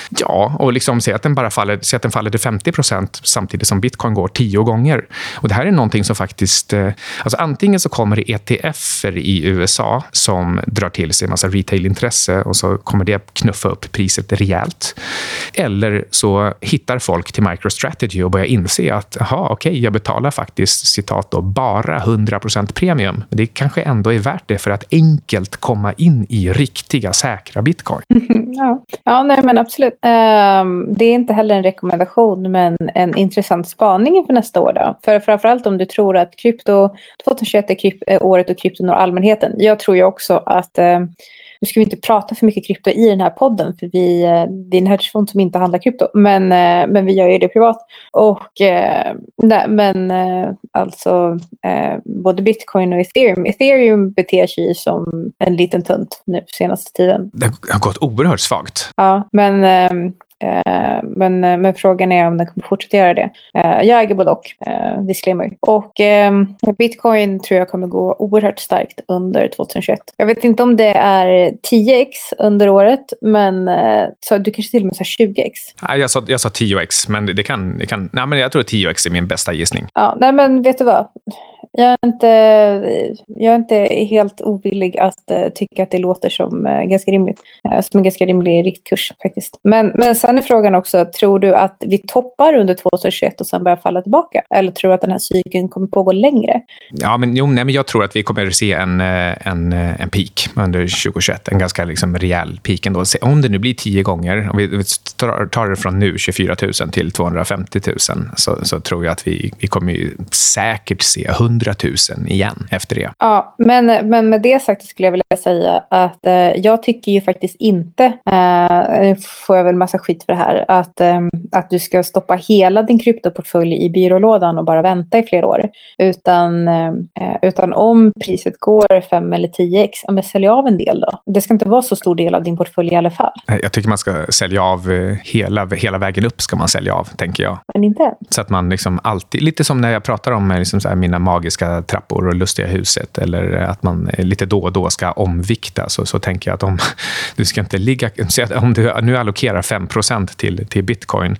Ja, 0.08 0.56
och 0.58 0.72
liksom 0.72 1.00
se 1.00 1.12
att 1.12 1.22
den 1.22 1.34
bara 1.34 1.50
faller, 1.50 1.78
se 1.82 1.96
att 1.96 2.02
den 2.02 2.10
faller 2.10 2.30
till 2.30 2.40
50% 2.40 3.20
samtidigt 3.22 3.68
som 3.68 3.80
bitcoin 3.80 4.14
går 4.14 4.28
tio 4.28 4.62
gånger. 4.62 5.06
Och 5.34 5.48
det 5.48 5.54
här 5.54 5.66
är 5.66 5.70
någonting 5.70 6.04
som 6.04 6.16
faktiskt... 6.16 6.72
Eh, 6.72 6.88
alltså 7.22 7.36
antingen 7.36 7.80
så 7.80 7.88
kommer 7.88 8.16
det 8.16 8.32
ETFer 8.32 9.18
i 9.18 9.44
USA 9.44 10.02
som 10.12 10.60
drar 10.66 10.88
till 10.88 11.12
sig 11.12 11.26
en 11.26 11.30
massa 11.30 11.48
retailintresse 11.48 12.42
och 12.42 12.56
så 12.56 12.76
kommer 12.76 13.04
det 13.04 13.34
knuffa 13.34 13.68
upp 13.68 13.92
priset 13.92 14.32
rejält. 14.32 15.00
Eller 15.54 16.04
så 16.10 16.54
hittar 16.60 16.98
folk 16.98 17.32
till 17.32 17.42
MicroStrategy 17.42 18.22
och 18.22 18.30
börjar 18.30 18.46
inse 18.46 18.94
att 18.94 19.20
aha, 19.20 19.48
okej, 19.50 19.70
okay, 19.70 19.80
jag 19.80 19.92
betalar 19.92 20.30
faktiskt 20.30 20.86
citat 20.86 21.30
då, 21.30 21.40
bara 21.40 21.98
100% 21.98 22.72
premium. 22.72 23.24
Det 23.30 23.46
kanske 23.46 23.82
ändå 23.82 24.12
är 24.12 24.18
värt 24.18 24.44
det 24.46 24.58
för 24.58 24.70
att 24.70 24.84
enkelt 24.90 25.56
komma 25.56 25.92
in 25.92 26.26
i 26.28 26.52
riktiga, 26.70 27.12
säkra 27.12 27.62
bitcoin. 27.62 28.02
Ja, 28.52 28.84
ja 29.04 29.22
nej, 29.22 29.38
men 29.42 29.58
absolut. 29.58 29.92
Um, 29.92 30.94
det 30.94 31.04
är 31.04 31.14
inte 31.14 31.32
heller 31.32 31.54
en 31.54 31.62
rekommendation, 31.62 32.50
men 32.52 32.76
en 32.94 33.16
intressant 33.16 33.68
spaning 33.68 34.16
inför 34.16 34.32
nästa 34.32 34.60
år. 34.60 34.72
Då. 34.72 34.98
För 35.04 35.20
framförallt 35.20 35.66
om 35.66 35.78
du 35.78 35.84
tror 35.84 36.16
att 36.16 36.36
krypto, 36.36 36.88
2021 37.24 37.70
är 37.70 37.94
eh, 38.06 38.22
året 38.22 38.48
då 38.48 38.54
krypto 38.54 38.84
når 38.84 38.94
allmänheten. 38.94 39.52
Jag 39.58 39.78
tror 39.78 39.96
ju 39.96 40.04
också 40.04 40.42
att 40.46 40.78
uh, 40.78 41.06
nu 41.60 41.66
ska 41.66 41.80
vi 41.80 41.84
inte 41.84 41.96
prata 41.96 42.34
för 42.34 42.46
mycket 42.46 42.66
krypto 42.66 42.90
i 42.90 43.08
den 43.08 43.20
här 43.20 43.30
podden 43.30 43.76
för 43.80 43.90
vi, 43.92 44.22
eh, 44.22 44.44
det 44.70 44.76
är 44.76 44.80
en 44.80 44.86
hedgefond 44.86 45.30
som 45.30 45.40
inte 45.40 45.58
handlar 45.58 45.78
krypto. 45.78 46.08
Men, 46.14 46.42
eh, 46.42 46.92
men 46.92 47.06
vi 47.06 47.12
gör 47.12 47.28
ju 47.28 47.38
det 47.38 47.48
privat. 47.48 47.78
Och, 48.12 48.60
eh, 48.60 49.14
nej, 49.42 49.68
men 49.68 50.12
alltså 50.72 51.38
både 52.04 52.42
bitcoin 52.42 52.92
och 52.92 53.00
ethereum. 53.00 53.46
Ethereum 53.46 54.10
beter 54.10 54.46
sig 54.46 54.74
som 54.74 55.32
en 55.38 55.56
liten 55.56 55.82
tunt 55.82 56.22
nu 56.24 56.44
senaste 56.46 56.92
tiden. 56.92 57.30
Det 57.32 57.46
har 57.72 57.80
gått 57.80 57.98
oerhört 58.02 58.40
svagt. 58.40 58.92
Ja, 58.96 59.28
men 59.32 59.64
men, 61.02 61.40
men 61.40 61.74
frågan 61.74 62.12
är 62.12 62.26
om 62.26 62.38
den 62.38 62.46
kommer 62.46 62.66
fortsätta 62.66 62.96
göra 62.96 63.14
det. 63.14 63.30
Eh, 63.54 63.82
jag 63.82 64.02
äger 64.02 64.14
både 64.14 64.30
och, 64.30 64.50
eh, 64.66 65.02
disclaimer. 65.02 65.50
Och 65.60 66.00
eh, 66.00 66.32
bitcoin 66.78 67.40
tror 67.40 67.58
jag 67.58 67.68
kommer 67.68 67.86
gå 67.86 68.16
oerhört 68.18 68.58
starkt 68.58 69.00
under 69.08 69.48
2021. 69.48 69.98
Jag 70.16 70.26
vet 70.26 70.44
inte 70.44 70.62
om 70.62 70.76
det 70.76 70.94
är 70.94 71.50
10x 71.50 72.12
under 72.38 72.68
året, 72.68 73.12
men 73.20 73.68
eh, 73.68 74.04
så 74.20 74.38
du 74.38 74.50
kanske 74.50 74.70
till 74.70 74.82
och 74.82 74.86
med 74.86 74.96
sa 74.96 75.04
20x? 75.04 75.52
Nej, 75.88 76.00
jag 76.00 76.10
sa, 76.10 76.22
jag 76.26 76.40
sa 76.40 76.48
10x, 76.48 77.10
men 77.10 77.26
det 77.26 77.42
kan... 77.42 77.78
Det 77.78 77.86
kan 77.86 78.10
nej, 78.12 78.26
men 78.26 78.38
jag 78.38 78.52
tror 78.52 78.60
att 78.60 78.72
10x 78.72 79.06
är 79.06 79.10
min 79.10 79.26
bästa 79.26 79.52
gissning. 79.52 79.86
Ja, 79.94 80.16
nej, 80.20 80.32
men 80.32 80.62
vet 80.62 80.78
du 80.78 80.84
vad? 80.84 81.06
Jag 81.72 81.98
är 82.02 82.06
inte, 82.06 82.26
jag 83.26 83.52
är 83.52 83.56
inte 83.56 83.76
helt 84.10 84.40
ovillig 84.40 84.98
att 84.98 85.30
uh, 85.30 85.48
tycka 85.54 85.82
att 85.82 85.90
det 85.90 85.98
låter 85.98 86.30
som 86.30 86.66
uh, 86.66 86.82
ganska 86.82 87.10
rimligt. 87.10 87.40
Uh, 87.72 87.80
som 87.80 87.98
en 87.98 88.04
ganska 88.04 88.26
rimlig 88.26 88.66
riktkurs 88.66 89.12
faktiskt. 89.22 89.60
Men, 89.62 89.92
men 89.94 90.14
sen 90.14 90.38
är 90.38 90.42
frågan 90.42 90.74
också, 90.74 91.06
tror 91.18 91.38
du 91.38 91.54
att 91.54 91.76
vi 91.86 91.98
toppar 91.98 92.54
under 92.54 92.74
2021 92.74 93.40
och 93.40 93.46
sen 93.46 93.64
börjar 93.64 93.76
falla 93.76 94.02
tillbaka? 94.02 94.42
Eller 94.54 94.72
tror 94.72 94.88
du 94.88 94.94
att 94.94 95.00
den 95.00 95.10
här 95.10 95.18
cykeln 95.18 95.68
kommer 95.68 95.86
pågå 95.86 96.12
längre? 96.12 96.60
Ja, 96.90 97.16
men, 97.16 97.36
jo, 97.36 97.46
nej, 97.46 97.64
men 97.64 97.74
jag 97.74 97.86
tror 97.86 98.04
att 98.04 98.16
vi 98.16 98.22
kommer 98.22 98.46
att 98.46 98.54
se 98.54 98.72
en, 98.72 99.00
en, 99.00 99.72
en 99.72 100.10
peak 100.10 100.48
under 100.56 100.80
2021. 100.80 101.48
En 101.48 101.58
ganska 101.58 101.84
liksom, 101.84 102.18
rejäl 102.18 102.60
peak 102.62 102.86
ändå. 102.86 103.04
Om 103.20 103.42
det 103.42 103.48
nu 103.48 103.58
blir 103.58 103.74
tio 103.74 104.02
gånger, 104.02 104.50
om 104.50 104.58
vi 104.58 104.84
tar 105.50 105.70
det 105.70 105.76
från 105.76 105.98
nu, 105.98 106.18
24 106.18 106.56
000 106.62 106.72
till 106.72 107.12
250 107.12 107.80
000, 107.86 107.96
så, 108.36 108.58
så 108.62 108.80
tror 108.80 109.04
jag 109.04 109.12
att 109.12 109.26
vi, 109.26 109.52
vi 109.58 109.66
kommer 109.66 110.10
säkert 110.30 111.02
se 111.02 111.26
100 111.26 111.59
000 112.18 112.28
igen 112.28 112.66
efter 112.70 112.96
det. 112.96 113.10
Ja, 113.18 113.54
men, 113.58 114.08
men 114.08 114.28
med 114.28 114.42
det 114.42 114.62
sagt 114.62 114.86
skulle 114.86 115.06
jag 115.06 115.12
vilja 115.12 115.36
säga 115.42 115.84
att 115.90 116.26
eh, 116.26 116.32
jag 116.34 116.82
tycker 116.82 117.12
ju 117.12 117.20
faktiskt 117.20 117.56
inte, 117.58 118.04
eh, 118.04 119.16
får 119.46 119.56
jag 119.56 119.64
väl 119.64 119.76
massa 119.76 119.98
skit 119.98 120.22
för 120.22 120.32
det 120.32 120.38
här, 120.38 120.64
att, 120.68 121.00
eh, 121.00 121.20
att 121.52 121.70
du 121.70 121.78
ska 121.78 122.02
stoppa 122.02 122.34
hela 122.34 122.82
din 122.82 122.98
kryptoportfölj 122.98 123.84
i 123.84 123.90
byrålådan 123.90 124.58
och 124.58 124.64
bara 124.64 124.82
vänta 124.82 125.18
i 125.18 125.22
flera 125.22 125.46
år. 125.46 125.68
Utan, 125.98 126.68
eh, 126.68 126.92
utan 127.42 127.72
om 127.72 128.12
priset 128.24 128.54
går 128.58 129.00
5 129.00 129.32
eller 129.32 129.48
10x, 129.48 129.90
ja, 130.06 130.12
men 130.12 130.24
sälj 130.24 130.48
av 130.48 130.66
en 130.66 130.78
del 130.78 131.00
då. 131.00 131.22
Det 131.26 131.40
ska 131.40 131.54
inte 131.54 131.68
vara 131.68 131.82
så 131.82 131.96
stor 131.96 132.14
del 132.14 132.34
av 132.34 132.42
din 132.42 132.56
portfölj 132.56 132.92
i 132.92 132.96
alla 132.96 133.10
fall. 133.10 133.32
Jag 133.62 133.72
tycker 133.72 133.88
man 133.88 133.98
ska 133.98 134.26
sälja 134.28 134.62
av 134.62 134.92
eh, 134.92 135.16
hela, 135.24 135.66
hela 135.66 135.98
vägen 135.98 136.24
upp, 136.24 136.40
ska 136.40 136.56
man 136.56 136.68
sälja 136.68 136.94
av, 136.94 137.04
tänker 137.04 137.42
jag. 137.42 137.58
Men 137.74 137.84
inte 137.84 138.14
Så 138.28 138.40
att 138.40 138.50
man 138.50 138.68
liksom 138.70 139.00
alltid, 139.02 139.42
lite 139.42 139.64
som 139.64 139.80
när 139.80 139.92
jag 139.92 140.02
pratar 140.02 140.32
om 140.32 140.50
liksom 140.58 140.80
mina 140.96 141.18
magiska 141.18 141.49
trappor 141.56 142.26
och 142.26 142.34
lustiga 142.34 142.66
huset 142.66 143.18
eller 143.18 143.52
att 143.52 143.82
man 143.82 144.10
lite 144.18 144.46
då 144.46 144.62
och 144.62 144.72
då 144.72 144.90
ska 144.90 145.12
omvikta 145.12 145.88
så, 145.88 146.06
så 146.06 146.18
tänker 146.18 146.50
jag 146.50 146.54
att 146.54 146.62
om 146.62 146.78
du 147.36 147.44
ska 147.44 147.60
inte 147.60 147.78
ligga... 147.78 148.10
Om 148.56 148.74
du 148.74 148.92
nu 149.02 149.16
allokerar 149.16 149.62
5 149.62 149.88
till, 150.36 150.66
till 150.66 150.84
bitcoin, 150.84 151.36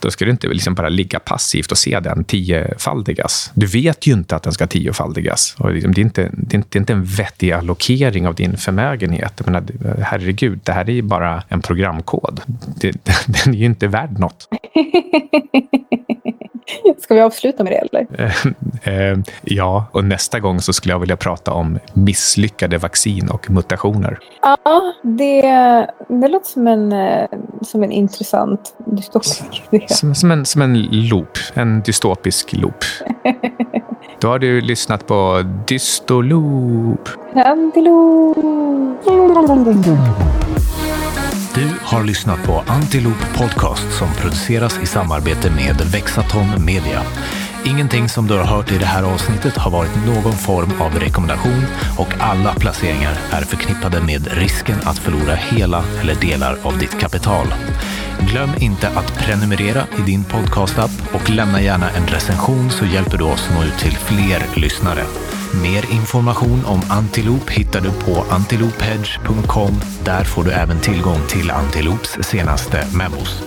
då 0.00 0.10
ska 0.10 0.24
du 0.24 0.30
inte 0.30 0.46
liksom 0.46 0.74
bara 0.74 0.88
ligga 0.88 1.18
passivt 1.18 1.72
och 1.72 1.78
se 1.78 2.00
den 2.00 2.24
tiofaldigas. 2.24 3.50
Du 3.54 3.66
vet 3.66 4.06
ju 4.06 4.12
inte 4.12 4.36
att 4.36 4.42
den 4.42 4.52
ska 4.52 4.66
tiofaldigas. 4.66 5.56
Och 5.58 5.72
liksom, 5.72 5.94
det, 5.94 6.00
är 6.00 6.02
inte, 6.02 6.30
det, 6.32 6.54
är 6.54 6.58
inte, 6.58 6.68
det 6.70 6.78
är 6.78 6.80
inte 6.80 6.92
en 6.92 7.04
vettig 7.04 7.52
allokering 7.52 8.26
av 8.26 8.34
din 8.34 8.56
förmögenhet. 8.56 9.32
Jag 9.36 9.46
menar, 9.46 9.64
herregud, 10.02 10.60
det 10.64 10.72
här 10.72 10.88
är 10.90 10.92
ju 10.92 11.02
bara 11.02 11.42
en 11.48 11.62
programkod. 11.62 12.40
Det, 12.80 12.90
den 13.26 13.54
är 13.54 13.58
ju 13.58 13.64
inte 13.64 13.86
värd 13.86 14.18
något. 14.18 14.48
Ska 16.98 17.14
vi 17.14 17.20
avsluta 17.20 17.64
med 17.64 17.72
det 17.72 17.76
eller? 17.76 18.06
Eh, 18.82 19.18
ja, 19.42 19.86
och 19.92 20.04
nästa 20.04 20.40
gång 20.40 20.60
så 20.60 20.72
skulle 20.72 20.94
jag 20.94 20.98
vilja 20.98 21.16
prata 21.16 21.52
om 21.52 21.78
misslyckade 21.92 22.78
vaccin 22.78 23.28
och 23.28 23.50
mutationer. 23.50 24.18
Ja, 24.42 24.80
det, 25.02 25.42
det 26.08 26.28
låter 26.28 26.50
som 26.50 26.66
en, 26.66 26.92
eh, 26.92 27.28
som 27.62 27.82
en 27.82 27.92
intressant 27.92 28.74
dystopisk 28.86 29.62
idé. 29.70 29.86
Som, 29.88 30.14
som, 30.14 30.30
en, 30.30 30.46
som 30.46 30.62
en 30.62 30.82
loop, 30.82 31.38
en 31.54 31.82
dystopisk 31.82 32.52
loop. 32.52 32.84
Då 34.20 34.28
har 34.28 34.38
du 34.38 34.60
lyssnat 34.60 35.06
på 35.06 35.42
Dystoloop. 35.66 37.08
Antiloop. 37.34 38.36
Du 41.58 41.70
har 41.82 42.04
lyssnat 42.04 42.42
på 42.42 42.64
Antiloop 42.66 43.36
Podcast 43.36 43.98
som 43.98 44.08
produceras 44.14 44.78
i 44.82 44.86
samarbete 44.86 45.50
med 45.50 45.80
Vexaton 45.92 46.64
Media. 46.64 47.02
Ingenting 47.66 48.08
som 48.08 48.26
du 48.26 48.34
har 48.34 48.44
hört 48.44 48.72
i 48.72 48.78
det 48.78 48.86
här 48.86 49.02
avsnittet 49.02 49.56
har 49.56 49.70
varit 49.70 50.06
någon 50.06 50.32
form 50.32 50.72
av 50.80 50.98
rekommendation 50.98 51.62
och 51.98 52.14
alla 52.18 52.54
placeringar 52.54 53.18
är 53.30 53.42
förknippade 53.42 54.00
med 54.00 54.28
risken 54.32 54.78
att 54.84 54.98
förlora 54.98 55.34
hela 55.34 55.84
eller 56.00 56.14
delar 56.14 56.58
av 56.62 56.78
ditt 56.78 57.00
kapital. 57.00 57.46
Glöm 58.30 58.50
inte 58.60 58.88
att 58.88 59.18
prenumerera 59.18 59.86
i 59.98 60.02
din 60.02 60.24
podcastapp 60.24 60.90
och 61.12 61.30
lämna 61.30 61.62
gärna 61.62 61.90
en 61.90 62.06
recension 62.06 62.70
så 62.70 62.84
hjälper 62.84 63.18
du 63.18 63.24
oss 63.24 63.48
nå 63.54 63.64
ut 63.64 63.78
till 63.78 63.96
fler 63.96 64.60
lyssnare. 64.60 65.04
Mer 65.54 65.92
information 65.92 66.64
om 66.64 66.80
Antiloop 66.88 67.50
hittar 67.50 67.80
du 67.80 67.90
på 67.90 68.24
antiloophedge.com. 68.30 69.80
Där 70.04 70.24
får 70.24 70.44
du 70.44 70.50
även 70.50 70.80
tillgång 70.80 71.20
till 71.28 71.50
Antiloops 71.50 72.18
senaste 72.20 72.86
memos. 72.94 73.42